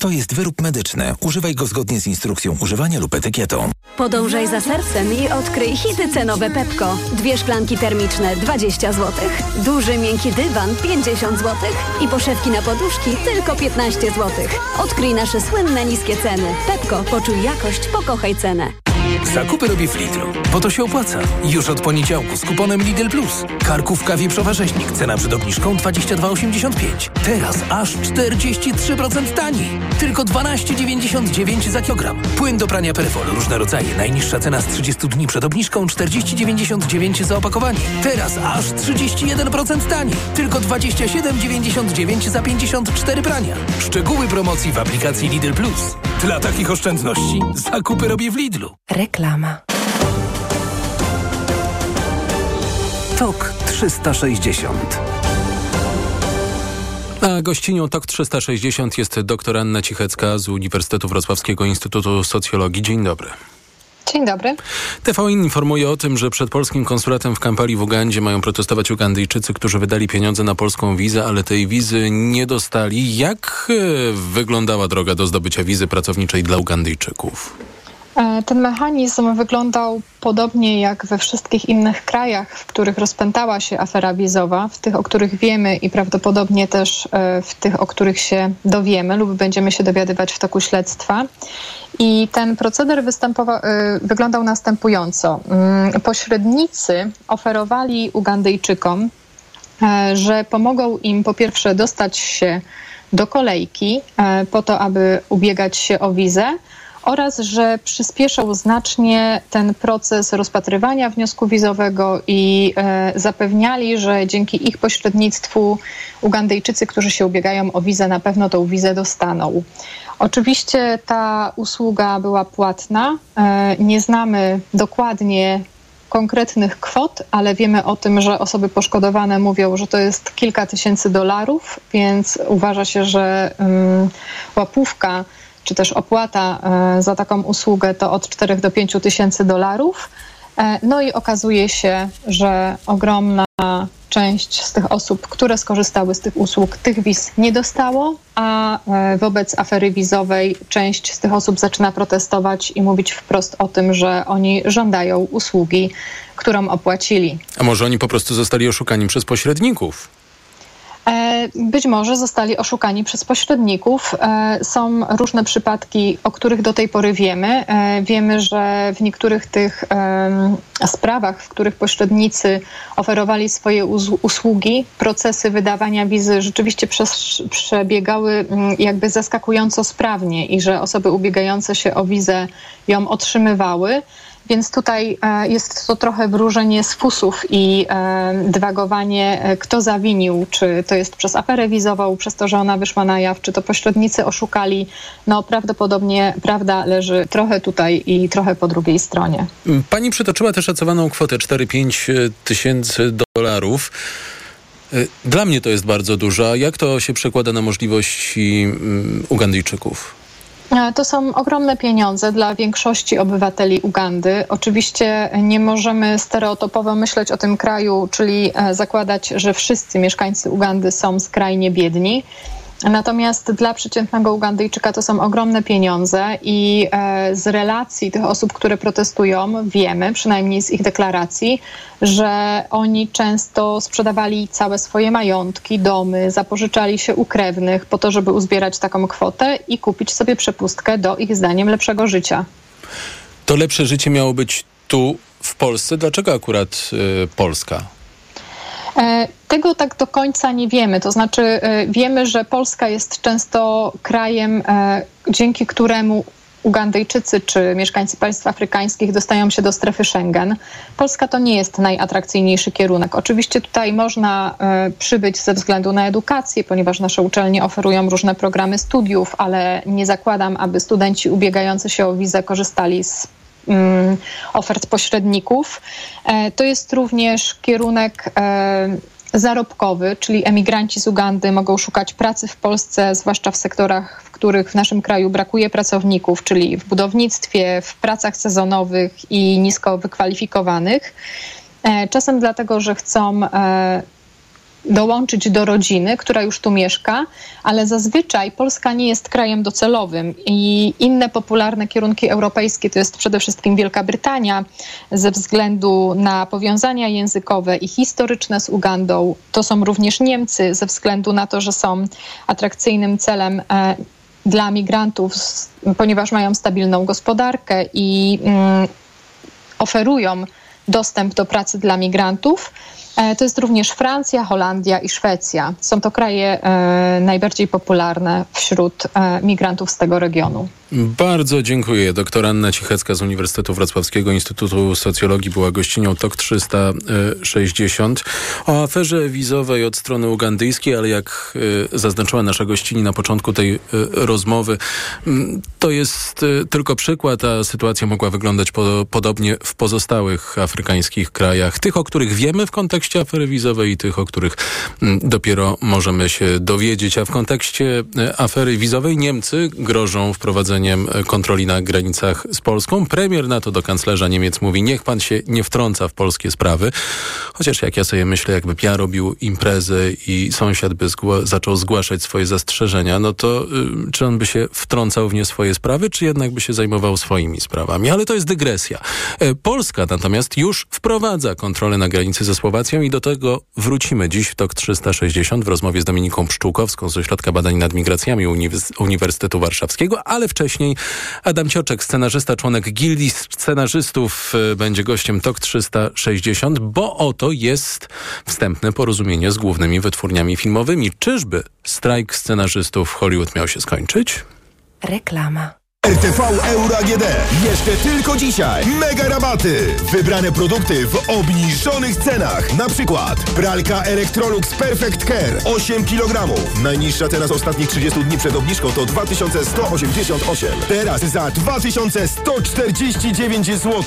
[0.00, 1.14] To jest wyrób medyczny.
[1.20, 3.70] Używaj go zgodnie z instrukcją używania lub etykietą.
[3.96, 6.96] Podążaj za sercem i odkryj hity cenowe Pepko.
[7.12, 9.12] Dwie szklanki termiczne 20 zł,
[9.64, 11.54] duży miękki dywan 50 zł
[12.04, 14.30] i poszewki na poduszki tylko 15 zł.
[14.78, 16.54] Odkryj nasze słynne niskie ceny.
[16.66, 18.72] Pepko, poczuj jakość, pokochaj cenę.
[19.24, 21.18] Zakupy robię w Lidlu, bo to się opłaca.
[21.44, 23.44] Już od poniedziałku z kuponem Lidl Plus.
[23.66, 27.10] Karkówka wieprzowa rzeźnik, cena przed obniżką 22,85.
[27.24, 29.68] Teraz aż 43% taniej.
[29.98, 32.22] Tylko 12,99 za kilogram.
[32.36, 33.96] Płyn do prania Perfol, różne rodzaje.
[33.96, 37.80] Najniższa cena z 30 dni przed obniżką 40,99 za opakowanie.
[38.02, 40.16] Teraz aż 31% taniej.
[40.34, 43.56] Tylko 27,99 za 54 prania.
[43.78, 45.96] Szczegóły promocji w aplikacji Lidl Plus.
[46.24, 48.74] Dla takich oszczędności zakupy robię w Lidlu.
[48.90, 49.60] Reklama.
[53.18, 55.00] TOK 360
[57.20, 62.82] A gościnią TOK 360 jest dr Anna Cichecka z Uniwersytetu Wrocławskiego Instytutu Socjologii.
[62.82, 63.30] Dzień dobry.
[64.12, 64.56] Dzień dobry.
[65.02, 69.54] TVN informuje o tym, że przed polskim konsulatem w Kampali w Ugandzie mają protestować Ugandyjczycy,
[69.54, 73.16] którzy wydali pieniądze na polską wizę, ale tej wizy nie dostali.
[73.16, 77.56] Jak e, wyglądała droga do zdobycia wizy pracowniczej dla Ugandyjczyków?
[78.16, 84.14] E, ten mechanizm wyglądał podobnie jak we wszystkich innych krajach, w których rozpętała się afera
[84.14, 88.50] wizowa, w tych, o których wiemy i prawdopodobnie też e, w tych, o których się
[88.64, 91.24] dowiemy lub będziemy się dowiadywać w toku śledztwa.
[91.98, 93.02] I ten proceder e,
[94.02, 95.40] wyglądał następująco.
[95.50, 99.10] Mm, pośrednicy oferowali Ugandyjczykom,
[100.14, 102.60] że pomogą im po pierwsze dostać się
[103.12, 104.00] do kolejki
[104.50, 106.58] po to, aby ubiegać się o wizę,
[107.04, 114.78] oraz że przyspieszał znacznie ten proces rozpatrywania wniosku wizowego i e, zapewniali, że dzięki ich
[114.78, 115.78] pośrednictwu
[116.20, 119.62] Ugandyjczycy, którzy się ubiegają o wizę, na pewno tą wizę dostaną.
[120.18, 123.18] Oczywiście ta usługa była płatna.
[123.36, 125.60] E, nie znamy dokładnie
[126.08, 131.10] konkretnych kwot, ale wiemy o tym, że osoby poszkodowane mówią, że to jest kilka tysięcy
[131.10, 134.08] dolarów, więc uważa się, że um,
[134.56, 135.24] łapówka
[135.64, 136.58] czy też opłata
[136.98, 140.08] e, za taką usługę to od 4 do 5 tysięcy dolarów.
[140.58, 143.44] E, no i okazuje się, że ogromna
[144.08, 149.18] część z tych osób, które skorzystały z tych usług, tych wiz nie dostało, a e,
[149.18, 154.24] wobec afery wizowej część z tych osób zaczyna protestować i mówić wprost o tym, że
[154.26, 155.90] oni żądają usługi,
[156.36, 157.38] którą opłacili.
[157.58, 160.08] A może oni po prostu zostali oszukani przez pośredników?
[161.06, 164.14] E, być może zostali oszukani przez pośredników.
[164.20, 167.66] E, są różne przypadki, o których do tej pory wiemy.
[167.66, 169.84] E, wiemy, że w niektórych tych
[170.86, 172.60] sprawach, w których pośrednicy
[172.96, 173.86] oferowali swoje
[174.22, 176.88] usługi, procesy wydawania wizy rzeczywiście
[177.50, 182.46] przebiegały mm, jakby zaskakująco sprawnie i że osoby ubiegające się o wizę
[182.88, 184.02] ją otrzymywały.
[184.48, 190.46] Więc tutaj e, jest to trochę wróżenie z fusów i e, dywagowanie, e, kto zawinił,
[190.50, 193.62] czy to jest przez aferę wizową, przez to, że ona wyszła na jaw, czy to
[193.62, 194.86] pośrednicy oszukali.
[195.26, 199.46] No prawdopodobnie prawda leży trochę tutaj i trochę po drugiej stronie.
[199.90, 203.92] Pani przytoczyła też szacowaną kwotę 4-5 tysięcy dolarów.
[205.24, 206.54] Dla mnie to jest bardzo dużo.
[206.54, 210.23] Jak to się przekłada na możliwości mm, Ugandyjczyków?
[210.72, 214.44] E, to są ogromne pieniądze dla większości obywateli Ugandy.
[214.48, 220.90] Oczywiście nie możemy stereotypowo myśleć o tym kraju, czyli e, zakładać, że wszyscy mieszkańcy Ugandy
[220.90, 222.22] są skrajnie biedni.
[222.82, 228.76] Natomiast dla przeciętnego Ugandyjczyka to są ogromne pieniądze i e, z relacji tych osób, które
[228.76, 231.62] protestują, wiemy, przynajmniej z ich deklaracji,
[232.02, 238.32] że oni często sprzedawali całe swoje majątki, domy, zapożyczali się u krewnych po to, żeby
[238.32, 242.44] uzbierać taką kwotę i kupić sobie przepustkę do ich zdaniem lepszego życia.
[243.46, 245.96] To lepsze życie miało być tu w Polsce.
[245.96, 246.90] Dlaczego akurat
[247.24, 247.82] y, Polska?
[248.96, 251.00] E, tego tak do końca nie wiemy.
[251.00, 256.24] To znaczy, e, wiemy, że Polska jest często krajem, e, dzięki któremu
[256.62, 260.56] Ugandyjczycy czy mieszkańcy państw afrykańskich dostają się do strefy Schengen.
[260.96, 263.14] Polska to nie jest najatrakcyjniejszy kierunek.
[263.14, 264.54] Oczywiście tutaj można
[264.98, 270.56] przybyć ze względu na edukację, ponieważ nasze uczelnie oferują różne programy studiów, ale nie zakładam,
[270.56, 273.28] aby studenci ubiegający się o wizę korzystali z
[274.52, 275.80] ofert pośredników.
[276.24, 278.96] E, to jest również kierunek e,
[279.34, 284.70] zarobkowy, czyli emigranci z Ugandy mogą szukać pracy w Polsce, zwłaszcza w sektorach, w których
[284.70, 291.14] w naszym kraju brakuje pracowników, czyli w budownictwie, w pracach sezonowych i nisko wykwalifikowanych.
[291.82, 293.40] E, czasem dlatego, że chcą
[294.84, 297.26] dołączyć do rodziny, która już tu mieszka,
[297.62, 303.40] ale zazwyczaj Polska nie jest krajem docelowym i inne popularne kierunki europejskie to jest przede
[303.40, 304.64] wszystkim Wielka Brytania
[305.12, 309.34] ze względu na powiązania językowe i historyczne z Ugandą.
[309.52, 312.04] To są również Niemcy ze względu na to, że są
[312.46, 313.96] atrakcyjnym celem e,
[314.46, 315.34] dla migrantów,
[315.96, 318.88] ponieważ mają stabilną gospodarkę i mm,
[319.78, 320.44] oferują
[320.88, 322.70] dostęp do pracy dla migrantów.
[323.16, 325.74] E, to jest również Francja, Holandia i Szwecja.
[325.80, 330.68] Są to kraje e, najbardziej popularne wśród e, migrantów z tego regionu.
[330.92, 332.12] Bardzo dziękuję.
[332.12, 338.24] Doktor Anna Cichecka z Uniwersytetu Wrocławskiego Instytutu Socjologii była gościnią TOK 360
[338.66, 341.58] o aferze wizowej od strony ugandyjskiej, ale jak
[341.92, 343.80] zaznaczyła nasza gościni na początku tej
[344.12, 344.78] rozmowy,
[345.78, 348.72] to jest tylko przykład, a sytuacja mogła wyglądać
[349.10, 351.78] podobnie w pozostałych afrykańskich krajach.
[351.78, 354.56] Tych, o których wiemy w kontekście kontekście afery wizowej i tych, o których
[355.02, 357.18] mm, dopiero możemy się dowiedzieć.
[357.18, 363.06] A w kontekście e, afery wizowej Niemcy grożą wprowadzeniem e, kontroli na granicach z Polską.
[363.06, 366.92] Premier na to do kanclerza Niemiec mówi, niech pan się nie wtrąca w polskie sprawy.
[367.54, 372.22] Chociaż jak ja sobie myślę, jakby ja robił imprezę i sąsiad by zgła zaczął zgłaszać
[372.22, 373.64] swoje zastrzeżenia, no to
[374.08, 377.16] y, czy on by się wtrącał w nie swoje sprawy, czy jednak by się zajmował
[377.16, 378.10] swoimi sprawami?
[378.10, 378.98] Ale to jest dygresja.
[379.38, 384.48] E, Polska natomiast już wprowadza kontrolę na granicy ze Słowacją i do tego wrócimy dziś
[384.48, 388.46] w TOK 360 w rozmowie z Dominiką Pszczółkowską z Ośrodka Badań nad Migracjami
[388.98, 390.96] Uniwersytetu Warszawskiego, ale wcześniej
[391.42, 398.08] Adam Cioczek, scenarzysta, członek Gildii Scenarzystów e, będzie gościem TOK 360, bo oto jest
[398.46, 401.10] wstępne porozumienie z głównymi wytwórniami filmowymi.
[401.18, 404.44] Czyżby strajk scenarzystów Hollywood miał się skończyć?
[405.02, 405.83] Reklama.
[406.04, 407.24] RTV Euro AGD.
[407.64, 408.86] Jeszcze tylko dzisiaj.
[408.86, 409.96] Mega rabaty.
[410.12, 412.76] Wybrane produkty w obniżonych cenach.
[412.76, 416.54] Na przykład pralka Electrolux Perfect Care 8 kg.
[416.82, 420.80] Najniższa cena z ostatnich 30 dni przed obniżką to 2188.
[420.88, 424.02] Teraz za 2149 zł.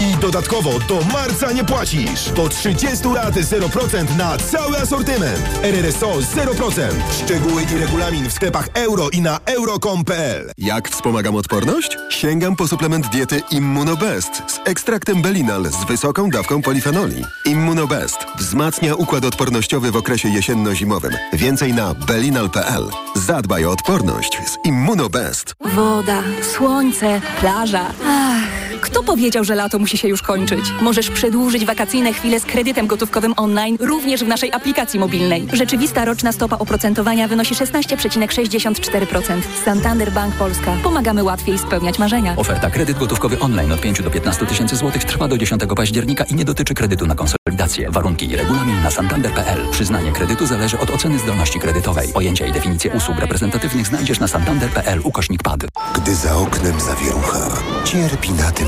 [0.00, 2.30] I dodatkowo do marca nie płacisz.
[2.30, 5.42] Do 30 lat 0% na cały asortyment.
[5.62, 6.82] RRSO 0%.
[7.24, 10.50] Szczegóły i regulamin w sklepach euro i na euro.com.pl.
[10.58, 11.98] Jak wspomagam odporność?
[12.08, 17.24] Sięgam po suplement diety Immunobest z ekstraktem Belinal z wysoką dawką polifenoli.
[17.44, 21.12] Immunobest wzmacnia układ odpornościowy w okresie jesienno-zimowym.
[21.32, 22.84] Więcej na belinal.pl.
[23.14, 25.54] Zadbaj o odporność z Immunobest.
[25.74, 27.86] Woda, słońce, plaża.
[28.06, 28.57] Ach.
[28.80, 30.60] Kto powiedział, że lato musi się już kończyć?
[30.80, 35.46] Możesz przedłużyć wakacyjne chwile z kredytem gotówkowym online również w naszej aplikacji mobilnej.
[35.52, 39.40] Rzeczywista roczna stopa oprocentowania wynosi 16,64%.
[39.64, 40.76] Santander Bank Polska.
[40.82, 42.34] Pomagamy łatwiej spełniać marzenia.
[42.36, 46.34] Oferta kredyt gotówkowy online od 5 do 15 tysięcy złotych trwa do 10 października i
[46.34, 47.90] nie dotyczy kredytu na konsolidację.
[47.90, 49.68] Warunki i regulamin na santander.pl.
[49.70, 52.08] Przyznanie kredytu zależy od oceny zdolności kredytowej.
[52.12, 55.60] Pojęcia i definicje usług reprezentatywnych znajdziesz na santander.pl ukośnik pad.
[55.94, 57.48] Gdy za oknem zawierucha,
[57.84, 58.67] cierpi na tym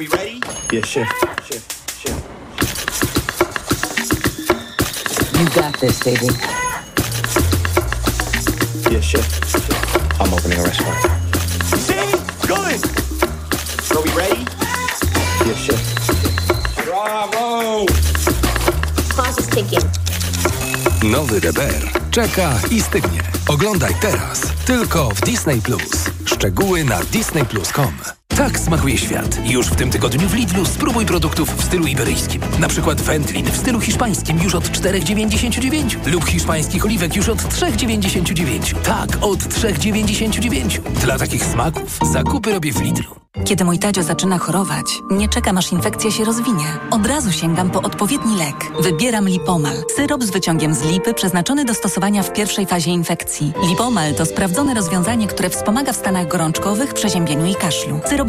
[0.00, 0.40] Are we ready?
[0.72, 1.08] Yeah, chef.
[1.44, 1.62] Chef.
[2.00, 2.16] Chef.
[5.38, 6.32] You got this, baby.
[8.90, 9.28] Yeah, chef.
[10.18, 11.04] I'm opening a restaurant.
[11.84, 12.16] See?
[12.48, 12.80] Good.
[13.92, 14.40] Are we ready?
[15.44, 15.82] Yeah, chef.
[16.86, 17.84] Bravo!
[19.10, 19.84] Clock is ticking.
[21.12, 23.22] Nowy DBR czeka i stygnie.
[23.48, 26.10] Oglądaj teraz, tylko w Disney Plus.
[26.24, 28.19] Szczegóły na disneyplus.com.
[28.40, 29.38] Tak smakuje świat.
[29.44, 32.42] Już w tym tygodniu w Lidlu spróbuj produktów w stylu iberyjskim.
[32.58, 38.74] Na przykład wędlin w stylu hiszpańskim już od 4,99 lub hiszpańskich oliwek już od 3,99.
[38.82, 40.80] Tak, od 3,99.
[40.80, 43.20] Dla takich smaków zakupy robię w Lidlu.
[43.44, 46.64] Kiedy mój Tadzio zaczyna chorować, nie czekam aż infekcja się rozwinie.
[46.90, 48.72] Od razu sięgam po odpowiedni lek.
[48.80, 49.76] Wybieram Lipomal.
[49.96, 53.52] Syrop z wyciągiem z lipy przeznaczony do stosowania w pierwszej fazie infekcji.
[53.68, 58.00] Lipomal to sprawdzone rozwiązanie, które wspomaga w stanach gorączkowych, przeziębieniu i kaszlu.
[58.06, 58.28] Syrop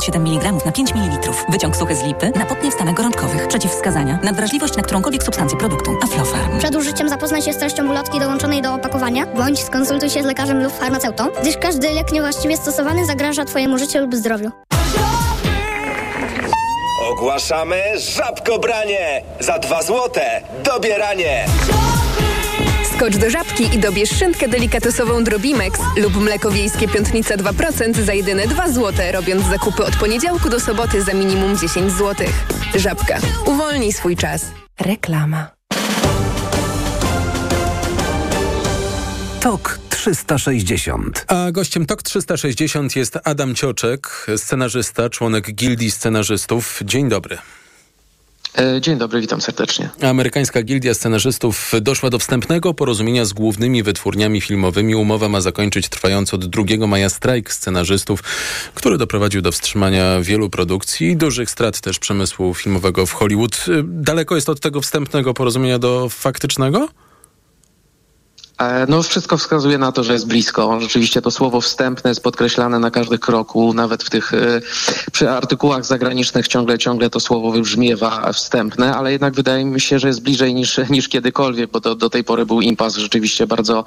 [0.00, 1.30] 97 mg na 5 ml.
[1.48, 3.48] Wyciąg suchy z lipy na potnie w stanach gorączkowych.
[3.48, 4.18] Przeciwwskazania.
[4.22, 5.96] Nadwrażliwość na którąkolwiek substancję produktu.
[6.02, 6.58] Aflofarm.
[6.58, 10.62] Przed użyciem zapoznaj się z treścią ulotki dołączonej do opakowania, bądź skonsultuj się z lekarzem
[10.62, 14.50] lub farmaceutą, gdyż każdy lek niewłaściwie stosowany zagraża Twojemu życiu lub zdrowiu.
[17.10, 19.22] Ogłaszamy żabkobranie!
[19.40, 21.46] Za dwa złote dobieranie!
[23.00, 28.46] Skocz do żabki i dobierz szynkę delikatesową Drobimex lub mleko wiejskie piątnica 2% za jedyne
[28.46, 32.26] 2 zł, robiąc zakupy od poniedziałku do soboty za minimum 10 zł.
[32.74, 33.18] Żabka.
[33.46, 34.46] Uwolnij swój czas.
[34.80, 35.50] Reklama.
[39.40, 41.24] TOK 360.
[41.28, 46.80] A gościem TOK 360 jest Adam Cioczek, scenarzysta, członek Gildii Scenarzystów.
[46.84, 47.38] Dzień dobry.
[48.58, 49.90] E, dzień dobry, witam serdecznie.
[50.02, 54.94] Amerykańska Gildia Scenarzystów doszła do wstępnego porozumienia z głównymi wytwórniami filmowymi.
[54.94, 58.22] Umowa ma zakończyć trwający od 2 maja strajk scenarzystów,
[58.74, 63.66] który doprowadził do wstrzymania wielu produkcji i dużych strat też przemysłu filmowego w Hollywood.
[63.84, 66.88] Daleko jest od tego wstępnego porozumienia do faktycznego?
[68.60, 70.80] E, no, wszystko wskazuje na to, że jest blisko.
[70.80, 74.60] Rzeczywiście to słowo wstępne jest podkreślane na każdym kroku, nawet w tych e,
[75.12, 80.08] przy artykułach zagranicznych ciągle, ciągle to słowo wybrzmiewa wstępne, ale jednak wydaje mi się, że
[80.08, 83.84] jest bliżej niż, niż kiedykolwiek, bo to, do tej pory był impas rzeczywiście bardzo,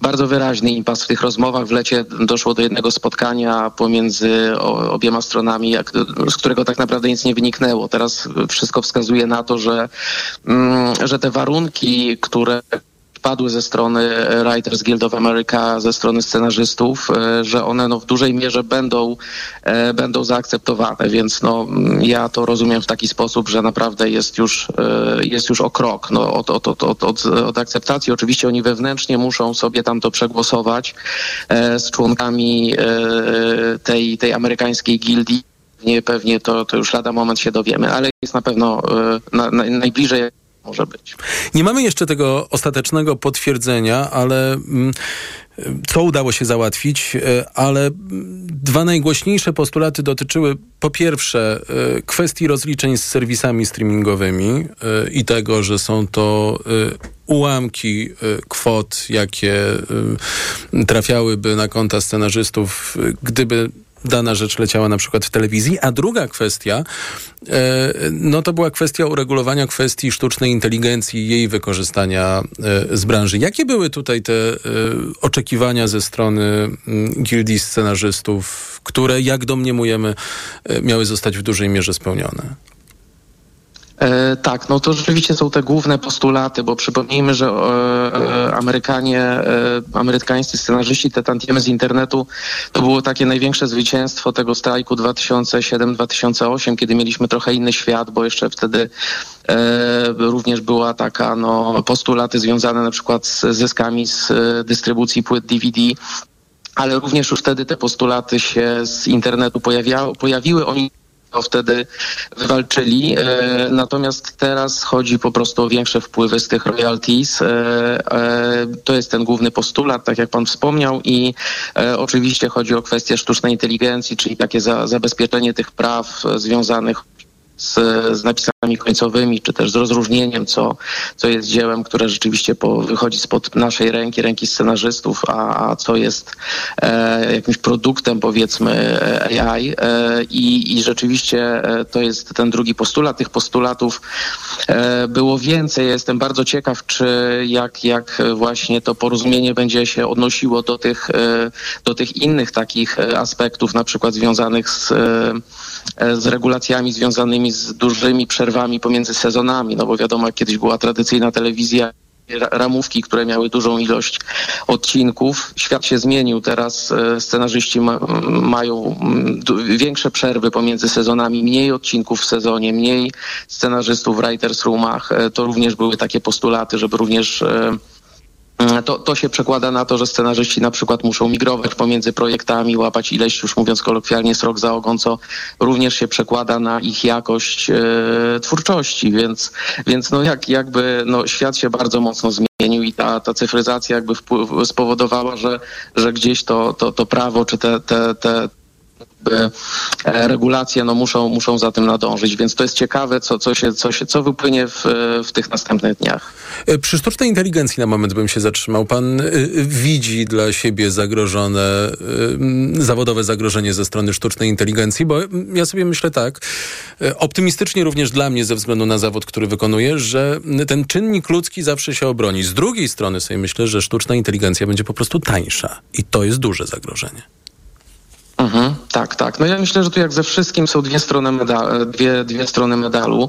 [0.00, 1.66] bardzo wyraźny impas w tych rozmowach.
[1.66, 4.58] W lecie doszło do jednego spotkania pomiędzy
[4.90, 5.92] obiema stronami, jak,
[6.30, 7.88] z którego tak naprawdę nic nie wyniknęło.
[7.88, 9.88] Teraz wszystko wskazuje na to, że,
[10.46, 12.62] mm, że te warunki, które
[13.26, 14.10] padły ze strony
[14.44, 19.16] Writers Guild of America, ze strony scenarzystów, e, że one no, w dużej mierze będą,
[19.62, 21.66] e, będą zaakceptowane, więc no,
[22.00, 26.10] ja to rozumiem w taki sposób, że naprawdę jest już, e, jest już o krok
[26.10, 28.12] no, od, od, od, od, od, od akceptacji.
[28.12, 30.94] Oczywiście oni wewnętrznie muszą sobie tam to przegłosować
[31.78, 32.74] z członkami
[33.82, 35.42] tej, tej amerykańskiej gildii.
[35.76, 38.82] Pewnie, pewnie to, to już lada moment się dowiemy, ale jest na pewno
[39.32, 40.22] na, na, najbliżej
[40.66, 41.16] może być.
[41.54, 44.92] Nie mamy jeszcze tego ostatecznego potwierdzenia, ale mm,
[45.86, 47.16] co udało się załatwić,
[47.54, 47.90] ale
[48.46, 51.62] dwa najgłośniejsze postulaty dotyczyły po pierwsze
[52.06, 54.66] kwestii rozliczeń z serwisami streamingowymi
[55.12, 56.58] i tego, że są to
[57.26, 58.08] ułamki
[58.48, 59.54] kwot, jakie
[60.86, 63.70] trafiałyby na konta scenarzystów, gdyby
[64.08, 65.78] dana rzecz leciała na przykład w telewizji.
[65.78, 66.84] A druga kwestia,
[67.48, 72.42] e, no to była kwestia uregulowania kwestii sztucznej inteligencji i jej wykorzystania
[72.90, 73.38] e, z branży.
[73.38, 74.56] Jakie były tutaj te e,
[75.20, 76.42] oczekiwania ze strony
[76.88, 80.14] mm, gildii scenarzystów, które, jak domniemujemy,
[80.82, 82.54] miały zostać w dużej mierze spełnione?
[83.98, 89.44] E, tak, no to rzeczywiście są te główne postulaty, bo przypomnijmy, że e, Amerykanie, e,
[89.92, 92.26] amerykańscy scenarzyści, te tantiemy z internetu,
[92.72, 98.50] to było takie największe zwycięstwo tego strajku 2007-2008, kiedy mieliśmy trochę inny świat, bo jeszcze
[98.50, 98.90] wtedy
[100.18, 104.32] również była taka, no, postulaty związane na przykład z zyskami z
[104.66, 105.80] dystrybucji płyt DVD
[106.74, 110.66] ale również już wtedy te postulaty się z internetu pojawiały, pojawiły.
[110.66, 110.90] Oni
[111.36, 111.86] to wtedy
[112.36, 113.16] wywalczyli.
[113.18, 117.42] E, natomiast teraz chodzi po prostu o większe wpływy z tych royalties.
[117.42, 117.46] E,
[118.12, 121.34] e, to jest ten główny postulat, tak jak pan wspomniał i
[121.98, 127.04] oczywiście chodzi o kwestię sztucznej inteligencji, czyli takie za, zabezpieczenie tych praw związanych
[127.56, 127.74] z,
[128.18, 130.76] z napisami końcowymi, czy też z rozróżnieniem, co,
[131.16, 135.96] co jest dziełem, które rzeczywiście po, wychodzi spod naszej ręki, ręki scenarzystów, a, a co
[135.96, 136.36] jest
[136.82, 139.00] e, jakimś produktem, powiedzmy,
[139.40, 139.74] AI.
[139.78, 143.16] E, i, I rzeczywiście e, to jest ten drugi postulat.
[143.16, 144.00] Tych postulatów
[144.68, 145.86] e, było więcej.
[145.86, 147.06] jestem bardzo ciekaw, czy
[147.46, 151.50] jak, jak właśnie to porozumienie będzie się odnosiło do tych, e,
[151.84, 154.92] do tych innych takich e, aspektów, na przykład związanych z,
[156.18, 161.92] z regulacjami związanymi z dużymi przerwami pomiędzy sezonami, no bo wiadomo, kiedyś była tradycyjna telewizja,
[162.50, 164.20] ramówki, które miały dużą ilość
[164.66, 165.52] odcinków.
[165.56, 166.40] Świat się zmienił.
[166.40, 167.98] Teraz e, scenarzyści ma,
[168.30, 168.96] mają
[169.76, 173.12] większe przerwy pomiędzy sezonami, mniej odcinków w sezonie, mniej
[173.48, 175.12] scenarzystów w writers roomach.
[175.12, 177.76] E, to również były takie postulaty, żeby również e,
[178.84, 183.12] to, to się przekłada na to, że scenarzyści na przykład muszą migrować pomiędzy projektami, łapać
[183.12, 185.18] ileś, już mówiąc kolokwialnie, srok za ogon, co
[185.60, 187.74] również się przekłada na ich jakość e,
[188.40, 189.52] twórczości, więc,
[189.86, 194.14] więc no jak, jakby no, świat się bardzo mocno zmienił i ta, ta cyfryzacja jakby
[194.14, 195.60] wpływ, spowodowała, że,
[195.96, 198.48] że gdzieś to, to, to prawo czy te, te, te
[199.26, 203.72] E, regulacje no, muszą, muszą za tym nadążyć, więc to jest ciekawe, co, co, się,
[203.72, 204.84] co, się, co wypłynie w,
[205.24, 206.32] w tych następnych dniach.
[206.66, 208.84] E, przy sztucznej inteligencji na moment bym się zatrzymał.
[208.84, 209.24] Pan e,
[209.64, 211.92] widzi dla siebie zagrożone,
[212.78, 215.18] zawodowe zagrożenie ze strony sztucznej inteligencji, bo
[215.54, 216.40] ja sobie myślę tak,
[217.16, 221.94] optymistycznie również dla mnie ze względu na zawód, który wykonuję, że ten czynnik ludzki zawsze
[221.94, 222.42] się obroni.
[222.42, 226.38] Z drugiej strony sobie myślę, że sztuczna inteligencja będzie po prostu tańsza i to jest
[226.38, 227.22] duże zagrożenie.
[228.46, 229.38] Mhm, tak, tak.
[229.38, 232.76] No ja myślę, że tu jak ze wszystkim są dwie strony medalu, dwie, dwie strony
[232.76, 233.28] medalu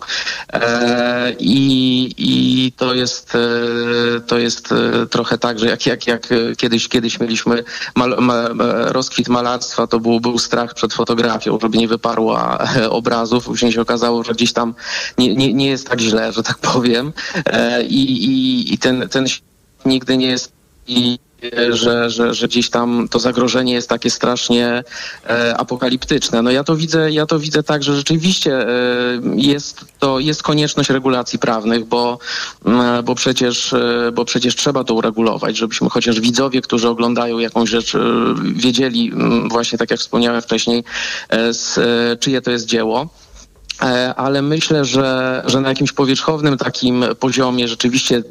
[0.54, 6.28] e, i, i to jest e, to jest e, trochę tak, że jak, jak, jak
[6.58, 7.64] kiedyś kiedyś mieliśmy
[7.96, 8.48] mal, ma,
[8.88, 13.46] rozkwit malarstwa, to był, był strach przed fotografią, żeby nie wyparła e, obrazów.
[13.46, 14.74] Później się okazało, że gdzieś tam
[15.18, 17.14] nie, nie, nie jest tak źle, że tak powiem.
[17.46, 19.26] E, i, i, I ten, ten
[19.86, 20.52] nigdy nie jest
[20.88, 21.20] i
[21.70, 24.84] że, że, że gdzieś tam to zagrożenie jest takie strasznie
[25.30, 26.42] e, apokaliptyczne.
[26.42, 28.68] No ja to widzę, ja to widzę tak, że rzeczywiście e,
[29.36, 32.20] jest to jest konieczność regulacji prawnych, bo,
[32.66, 37.70] e, bo, przecież, e, bo przecież trzeba to uregulować, żebyśmy chociaż widzowie, którzy oglądają jakąś
[37.70, 38.00] rzecz, e,
[38.44, 39.12] wiedzieli
[39.50, 40.84] właśnie tak jak wspomniałem wcześniej,
[41.52, 41.80] z,
[42.20, 43.10] czyje to jest dzieło
[44.16, 48.24] ale myślę, że, że na jakimś powierzchownym takim poziomie rzeczywiście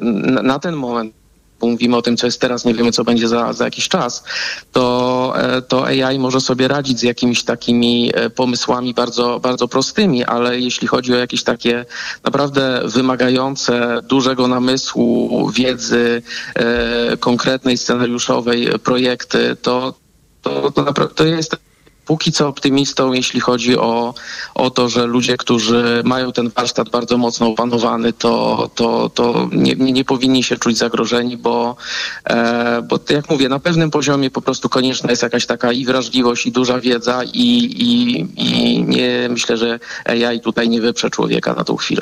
[0.43, 1.13] na ten moment
[1.61, 4.23] mówimy o tym, co jest teraz, nie wiemy, co będzie za, za jakiś czas,
[4.71, 10.23] to, e, to AI może sobie radzić z jakimiś takimi e, pomysłami bardzo, bardzo prostymi,
[10.23, 11.85] ale jeśli chodzi o jakieś takie
[12.23, 16.21] naprawdę wymagające dużego namysłu, wiedzy
[16.55, 19.93] e, konkretnej, scenariuszowej projekty, to,
[20.41, 21.57] to, to, to jest
[22.07, 24.13] póki co optymistą, jeśli chodzi o,
[24.55, 29.75] o to, że ludzie, którzy mają ten warsztat bardzo mocno opanowany, to, to, to nie,
[29.75, 31.75] nie, nie powinni się czuć zagrożeni, bo,
[32.29, 36.45] e, bo jak mówię, na pewnym poziomie po prostu konieczna jest jakaś taka i wrażliwość,
[36.45, 37.47] i duża wiedza i,
[37.87, 42.01] i, i nie myślę, że AI tutaj nie wyprze człowieka na tą chwilę.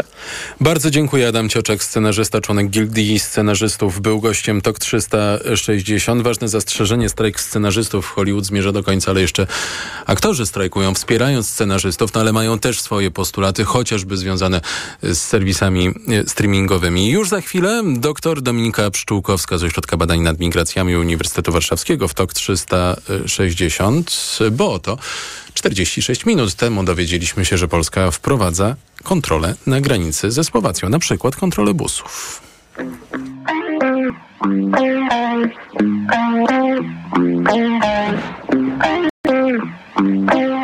[0.61, 1.27] Bardzo dziękuję.
[1.27, 6.21] Adam Cioczek, scenarzysta, członek Gildii Scenarzystów, był gościem TOK 360.
[6.21, 9.47] Ważne zastrzeżenie, strajk scenarzystów w Hollywood zmierza do końca, ale jeszcze
[10.05, 14.61] aktorzy strajkują, wspierając scenarzystów, no ale mają też swoje postulaty, chociażby związane
[15.03, 15.91] z serwisami e,
[16.29, 17.09] streamingowymi.
[17.09, 22.33] Już za chwilę dr Dominika Pszczółkowska z Ośrodka Badań nad Migracjami Uniwersytetu Warszawskiego w TOK
[22.33, 24.97] 360, bo oto
[25.53, 31.35] 46 minut temu dowiedzieliśmy się, że Polska wprowadza kontrolę na granicy ze Słowacją, na przykład
[31.35, 32.41] kontrolę busów.
[39.57, 40.54] Z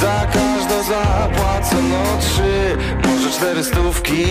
[0.00, 2.76] Za każdą zapłacono trzy
[3.08, 4.24] Może cztery stówki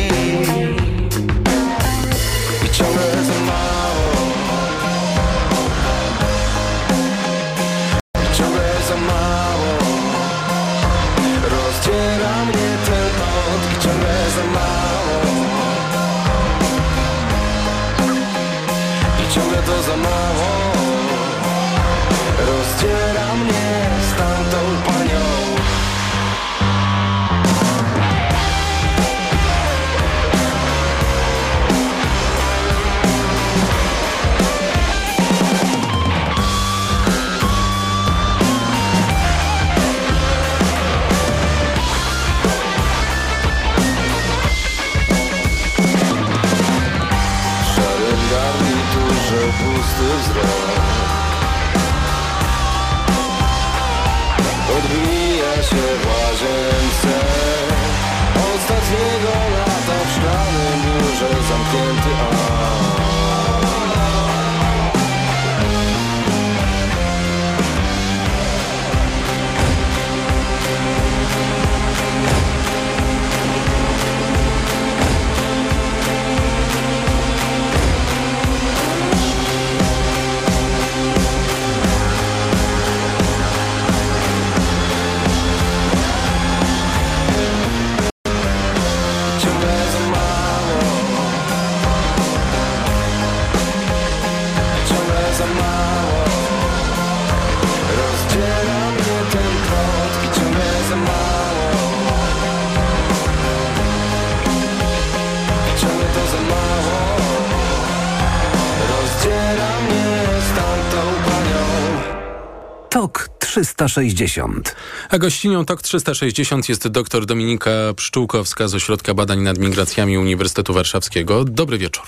[113.87, 114.75] 360.
[115.09, 121.43] A gościnią TOK 360 jest dr Dominika Pszczółkowska z Ośrodka Badań nad Migracjami Uniwersytetu Warszawskiego.
[121.43, 122.03] Dobry wieczór.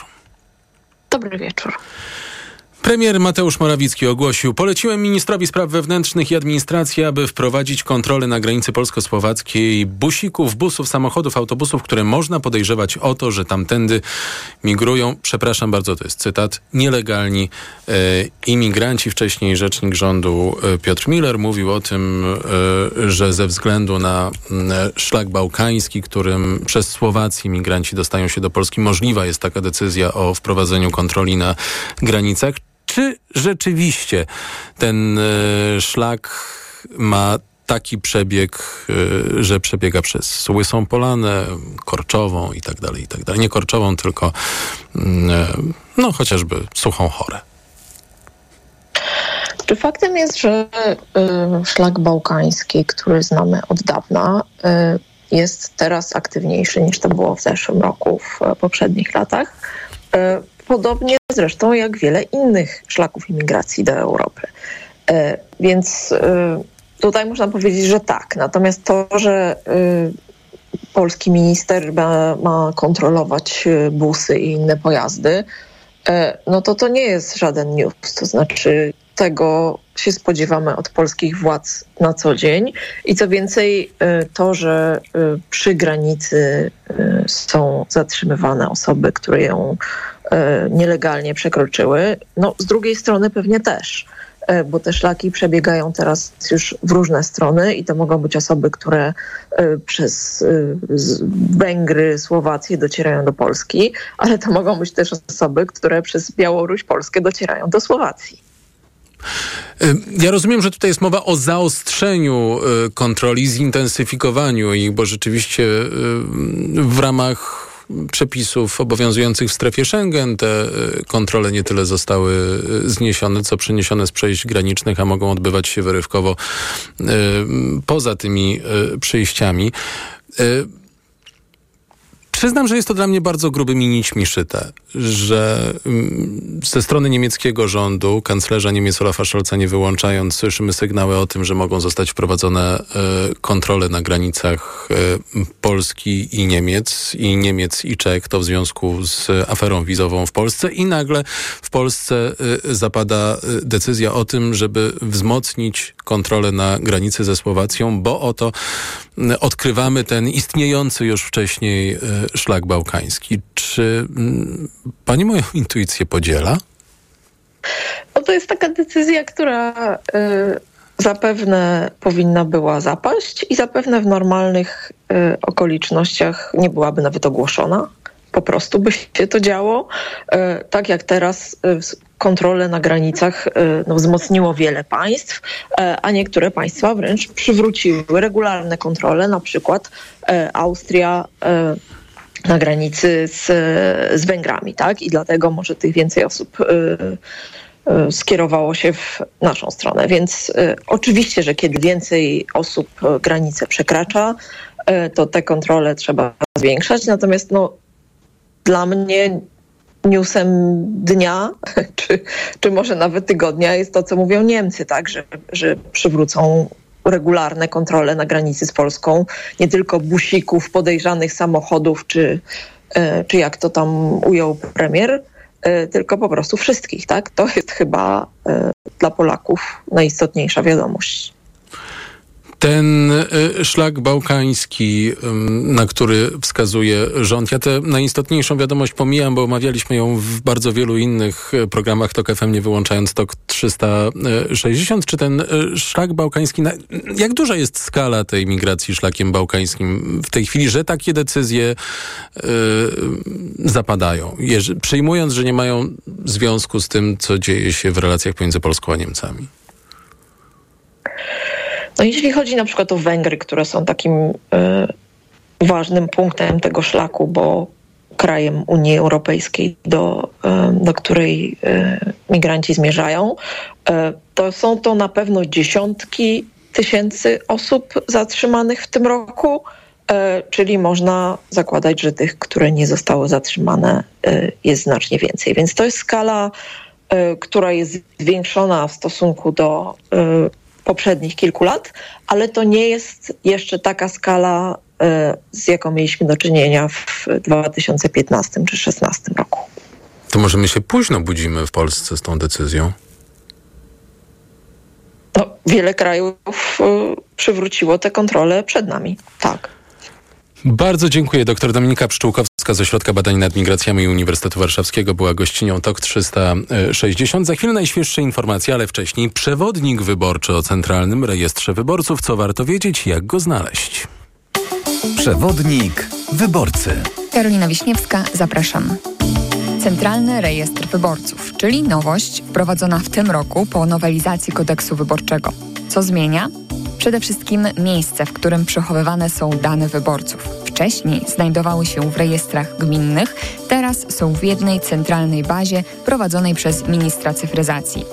[1.10, 1.74] Dobry wieczór.
[2.86, 8.72] Premier Mateusz Morawiecki ogłosił, poleciłem ministrowi spraw wewnętrznych i administracji, aby wprowadzić kontrolę na granicy
[8.72, 14.02] polsko-słowackiej busików, busów, samochodów, autobusów, które można podejrzewać o to, że tamtędy
[14.64, 17.50] migrują, przepraszam bardzo, to jest cytat, nielegalni
[17.88, 17.92] e,
[18.48, 19.12] imigranci.
[19.12, 22.26] Wcześniej rzecznik rządu e, Piotr Miller mówił o tym,
[23.06, 28.50] e, że ze względu na m, szlak bałkański, którym przez Słowację migranci dostają się do
[28.50, 31.56] Polski, możliwa jest taka decyzja o wprowadzeniu kontroli na
[32.02, 32.56] granicach.
[32.86, 34.26] Czy rzeczywiście
[34.78, 35.22] ten e,
[35.82, 36.30] szlak
[36.98, 38.64] ma taki przebieg,
[39.40, 41.46] e, że przebiega przez Łysą Polanę,
[41.86, 43.42] Korczową i tak dalej, i tak dalej.
[43.42, 44.32] Nie Korczową, tylko
[44.96, 45.48] mm, e,
[45.98, 47.40] no chociażby Suchą Chorę.
[49.66, 50.66] Czy faktem jest, że
[51.66, 54.42] szlak bałkański, który znamy od dawna,
[55.32, 59.54] jest teraz aktywniejszy niż to było w zeszłym roku, w poprzednich latach?
[60.68, 64.42] Podobnie zresztą jak wiele innych szlaków imigracji do Europy.
[65.12, 65.14] Y,
[65.60, 66.18] więc y,
[67.00, 68.36] tutaj można powiedzieć, że tak.
[68.36, 70.14] Natomiast to, że y,
[70.94, 75.44] polski minister ma, ma kontrolować busy i inne pojazdy,
[76.10, 78.14] e, no to to nie jest żaden news.
[78.20, 82.74] To znaczy tego się spodziewamy od polskich władz na co dzień.
[83.06, 83.92] I co więcej,
[84.34, 85.02] to, że
[85.50, 86.72] przy granicy
[87.28, 89.78] są zatrzymywane osoby, które ją
[90.70, 94.06] nielegalnie przekroczyły, no z drugiej strony pewnie też.
[94.66, 99.14] Bo te szlaki przebiegają teraz już w różne strony i to mogą być osoby, które
[99.86, 100.44] przez
[101.58, 107.22] Węgry, Słowację docierają do Polski, ale to mogą być też osoby, które przez Białoruś, Polskę
[107.22, 108.45] docierają do Słowacji.
[110.20, 112.60] Ja rozumiem, że tutaj jest mowa o zaostrzeniu
[112.94, 115.64] kontroli, zintensyfikowaniu ich, bo rzeczywiście
[116.74, 117.66] w ramach
[118.12, 120.38] przepisów obowiązujących w strefie Schengen.
[120.38, 120.70] Te e,
[121.08, 125.82] kontrole nie tyle zostały e, zniesione, co przeniesione z przejść granicznych, a mogą odbywać się
[125.82, 126.36] wyrywkowo
[127.00, 127.06] e,
[127.86, 128.62] poza tymi
[129.02, 129.72] przejściami.
[132.36, 137.68] Przyznam, że jest to dla mnie bardzo grubymi nićmi szyte, że mm, ze strony niemieckiego
[137.68, 142.80] rządu, kanclerza Niemiec Olafa Scholza nie wyłączając, słyszymy sygnały o tym, że mogą zostać wprowadzone
[142.80, 142.84] e,
[143.42, 144.96] kontrole na granicach e,
[145.62, 150.72] Polski i Niemiec, i Niemiec i Czech, to w związku z aferą wizową w Polsce.
[150.72, 151.24] I nagle
[151.62, 158.22] w Polsce e, zapada decyzja o tym, żeby wzmocnić kontrolę na granicy ze Słowacją, bo
[158.22, 158.52] oto
[159.40, 161.98] odkrywamy ten istniejący już wcześniej
[162.36, 163.40] szlak bałkański.
[163.54, 164.08] Czy
[165.06, 166.58] pani moją intuicję podziela?
[168.16, 170.60] No to jest taka decyzja, która y,
[170.98, 177.90] zapewne powinna była zapaść i zapewne w normalnych y, okolicznościach nie byłaby nawet ogłoszona.
[178.32, 179.88] Po prostu by się to działo.
[180.70, 181.56] Tak jak teraz
[182.26, 183.48] kontrole na granicach
[183.88, 185.42] no, wzmocniło wiele państw,
[186.02, 189.90] a niektóre państwa wręcz przywróciły regularne kontrole, na przykład
[190.54, 191.26] Austria
[192.46, 193.46] na granicy z,
[194.22, 195.02] z Węgrami, tak?
[195.02, 196.58] I dlatego może tych więcej osób
[198.12, 200.08] skierowało się w naszą stronę.
[200.08, 200.54] Więc
[200.88, 202.88] oczywiście, że kiedy więcej osób
[203.22, 204.36] granicę przekracza,
[205.14, 207.06] to te kontrole trzeba zwiększać.
[207.06, 207.74] Natomiast no,
[208.64, 209.40] dla mnie
[210.06, 210.48] newsem
[211.04, 211.50] dnia,
[211.96, 212.20] czy,
[212.60, 216.70] czy może nawet tygodnia jest to, co mówią Niemcy, tak, że, że przywrócą
[217.06, 219.26] regularne kontrole na granicy z Polską,
[219.60, 222.40] nie tylko busików, podejrzanych samochodów, czy,
[222.96, 225.24] e, czy jak to tam ujął premier,
[225.62, 227.06] e, tylko po prostu wszystkich.
[227.06, 227.30] Tak?
[227.30, 231.35] To jest chyba e, dla Polaków najistotniejsza wiadomość.
[232.66, 235.12] Ten y, szlak bałkański,
[235.64, 240.98] na który wskazuje rząd, ja tę najistotniejszą wiadomość pomijam, bo omawialiśmy ją w bardzo wielu
[240.98, 245.06] innych y, programach TOK FM, nie wyłączając TOK 360.
[245.06, 245.46] Czy ten y,
[245.78, 246.64] szlak bałkański,
[247.18, 251.76] jak duża jest skala tej migracji szlakiem bałkańskim w tej chwili, że takie decyzje
[253.66, 254.38] zapadają,
[254.82, 255.90] przyjmując, że nie mają
[256.26, 259.48] związku z tym, co dzieje się w relacjach pomiędzy Polską a Niemcami?
[261.98, 264.34] No jeśli chodzi na przykład o Węgry, które są takim y,
[265.62, 267.68] ważnym punktem tego szlaku, bo
[268.18, 270.50] krajem Unii Europejskiej, do, y,
[270.84, 273.36] do której y, migranci zmierzają,
[274.34, 279.64] to są to na pewno dziesiątki tysięcy osób zatrzymanych w tym roku,
[280.50, 284.04] czyli można zakładać, że tych, które nie zostały zatrzymane,
[284.64, 285.54] jest znacznie więcej.
[285.54, 286.52] Więc to jest skala,
[287.40, 289.96] która jest zwiększona w stosunku do
[290.86, 291.94] poprzednich kilku lat,
[292.28, 298.52] ale to nie jest jeszcze taka skala, e, z jaką mieliśmy do czynienia w 2015
[298.52, 299.60] czy 2016 roku.
[300.32, 302.92] To może my się późno budzimy w Polsce z tą decyzją?
[305.38, 306.36] No, wiele krajów
[306.80, 309.75] e, przywróciło te kontrole przed nami, tak.
[310.68, 311.46] Bardzo dziękuję.
[311.46, 317.48] Doktor Dominika Pszczółkowska ze Środka Badań nad Migracjami Uniwersytetu Warszawskiego była gościnią TOK 360.
[317.48, 322.22] Za chwilę najświeższe informacje, ale wcześniej przewodnik wyborczy o Centralnym Rejestrze Wyborców.
[322.22, 324.08] Co warto wiedzieć, jak go znaleźć?
[325.18, 327.02] Przewodnik wyborcy.
[327.32, 328.96] Karolina Wiśniewska, zapraszam.
[329.84, 335.52] Centralny Rejestr Wyborców, czyli nowość wprowadzona w tym roku po nowelizacji kodeksu wyborczego.
[335.90, 336.50] Co zmienia?
[336.98, 340.50] Przede wszystkim miejsce, w którym przechowywane są dane wyborców.
[340.66, 343.36] Wcześniej znajdowały się w rejestrach gminnych,
[343.68, 348.06] teraz są w jednej centralnej bazie prowadzonej przez ministra cyfryzacji.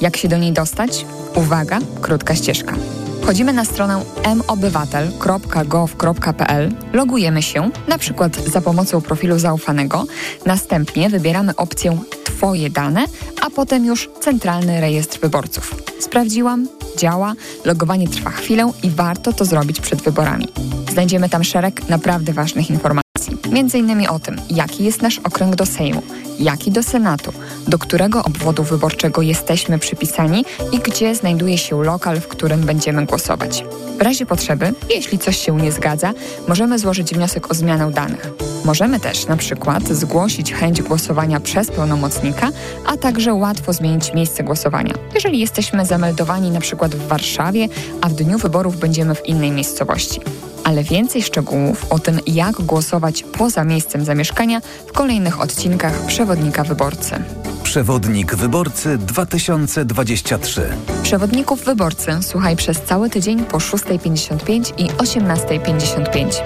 [0.00, 1.06] Jak się do niej dostać?
[1.34, 2.74] Uwaga, krótka ścieżka.
[3.22, 4.02] Wchodzimy na stronę
[4.48, 10.04] mobywatel.gov.pl, logujemy się, na przykład za pomocą profilu zaufanego,
[10.46, 13.04] następnie wybieramy opcję Twoje dane,
[13.42, 15.74] a potem już Centralny Rejestr Wyborców.
[16.00, 16.68] Sprawdziłam,
[16.98, 17.34] działa,
[17.64, 20.48] logowanie trwa chwilę i warto to zrobić przed wyborami.
[20.92, 23.11] Znajdziemy tam szereg naprawdę ważnych informacji.
[23.52, 26.02] Innymi o tym, jaki jest nasz okręg do Sejmu,
[26.38, 27.32] jaki do Senatu,
[27.68, 33.64] do którego obwodu wyborczego jesteśmy przypisani i gdzie znajduje się lokal, w którym będziemy głosować.
[33.98, 36.12] W razie potrzeby, jeśli coś się nie zgadza,
[36.48, 38.30] możemy złożyć wniosek o zmianę danych.
[38.64, 42.48] Możemy też na przykład zgłosić chęć głosowania przez pełnomocnika,
[42.86, 44.94] a także łatwo zmienić miejsce głosowania.
[45.14, 47.68] Jeżeli jesteśmy zameldowani na przykład w Warszawie,
[48.00, 50.20] a w dniu wyborów będziemy w innej miejscowości.
[50.64, 57.14] Ale więcej szczegółów o tym, jak głosować poza miejscem zamieszkania w kolejnych odcinkach Przewodnika Wyborcy.
[57.62, 60.62] Przewodnik Wyborcy 2023.
[61.02, 66.42] Przewodników Wyborcy słuchaj przez cały tydzień po 6.55 i 18.55.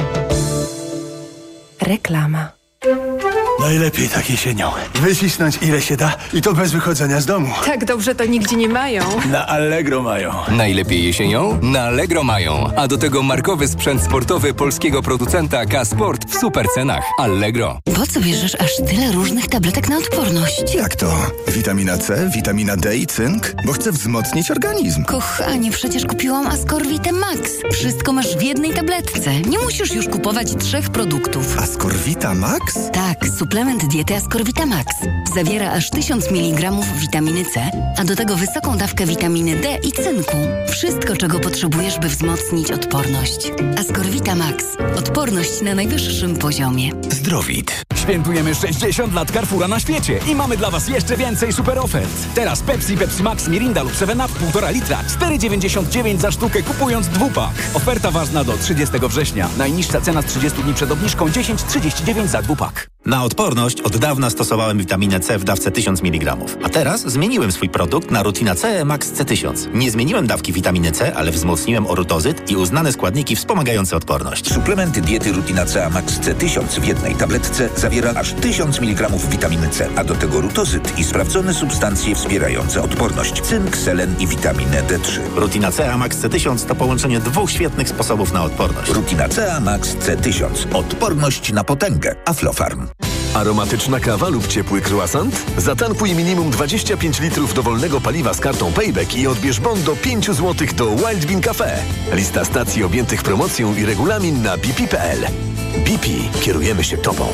[1.80, 2.55] Reklama.
[3.60, 4.70] Najlepiej tak jesienią.
[4.94, 7.48] Wycisnąć ile się da i to bez wychodzenia z domu.
[7.64, 9.02] Tak dobrze to nigdzie nie mają.
[9.30, 10.32] Na Allegro mają.
[10.48, 11.58] Najlepiej jesienią?
[11.62, 12.70] Na Allegro mają.
[12.76, 17.04] A do tego markowy sprzęt sportowy polskiego producenta K-Sport w super cenach.
[17.18, 17.78] Allegro.
[17.94, 20.74] Po co bierzesz aż tyle różnych tabletek na odporność?
[20.74, 21.12] Jak to?
[21.48, 23.52] Witamina C, witamina D i cynk?
[23.66, 25.04] Bo chcę wzmocnić organizm.
[25.04, 27.40] Kochanie, przecież kupiłam Ascorvite Max.
[27.72, 29.40] Wszystko masz w jednej tabletce.
[29.40, 31.58] Nie musisz już kupować trzech produktów.
[31.58, 32.75] Ascorvita Max?
[32.92, 34.86] Tak, suplement diety Ascorvita Max.
[35.34, 36.70] Zawiera aż 1000 mg
[37.00, 40.36] witaminy C, a do tego wysoką dawkę witaminy D i cynku.
[40.70, 43.52] Wszystko, czego potrzebujesz, by wzmocnić odporność.
[43.78, 44.64] Ascorvita Max.
[44.98, 46.90] Odporność na najwyższym poziomie.
[47.10, 47.85] Zdrowit.
[48.06, 52.10] Świętujemy 60 lat Carrefoura na świecie i mamy dla Was jeszcze więcej super ofert.
[52.34, 57.54] Teraz Pepsi, Pepsi Max, Mirinda lub 7up 1,5 litra 4,99 za sztukę kupując dwupak.
[57.74, 59.48] Oferta ważna do 30 września.
[59.58, 62.90] Najniższa cena z 30 dni przed obniżką 10,39 za dwupak.
[63.06, 66.36] Na odporność od dawna stosowałem witaminę C w dawce 1000 mg.
[66.62, 69.74] A teraz zmieniłem swój produkt na Rutina C Max C1000.
[69.74, 74.52] Nie zmieniłem dawki witaminy C, ale wzmocniłem orutozyt i uznane składniki wspomagające odporność.
[74.52, 79.88] Suplementy diety Rutina C Max C1000 w jednej tabletce zawiera aż 1000 mg witaminy C,
[79.96, 83.40] a do tego rutozyt i sprawdzone substancje wspierające odporność.
[83.40, 85.20] Cynk, selen i witaminę D3.
[85.36, 88.90] Rutina C Max C1000 to połączenie dwóch świetnych sposobów na odporność.
[88.90, 90.76] Rutina C Max C1000.
[90.76, 92.14] Odporność na potęgę.
[92.24, 92.86] Aflofarm.
[93.34, 95.42] Aromatyczna kawa lub ciepły croissant?
[95.58, 100.68] Zatankuj minimum 25 litrów dowolnego paliwa z kartą Payback i odbierz bon do 5 zł
[100.76, 101.78] do Wild Bean Cafe.
[102.12, 105.18] Lista stacji objętych promocją i regulamin na bp.pl.
[105.84, 106.08] BP.
[106.40, 107.26] Kierujemy się Tobą.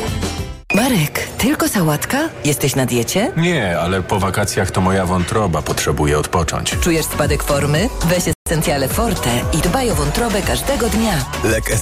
[0.74, 2.18] Marek, tylko sałatka?
[2.44, 3.32] Jesteś na diecie?
[3.36, 6.76] Nie, ale po wakacjach to moja wątroba potrzebuje odpocząć.
[6.80, 7.88] Czujesz spadek formy?
[8.04, 11.12] Weź Essentiale Forte i dbaj o wątrobę każdego dnia.
[11.44, 11.70] Lek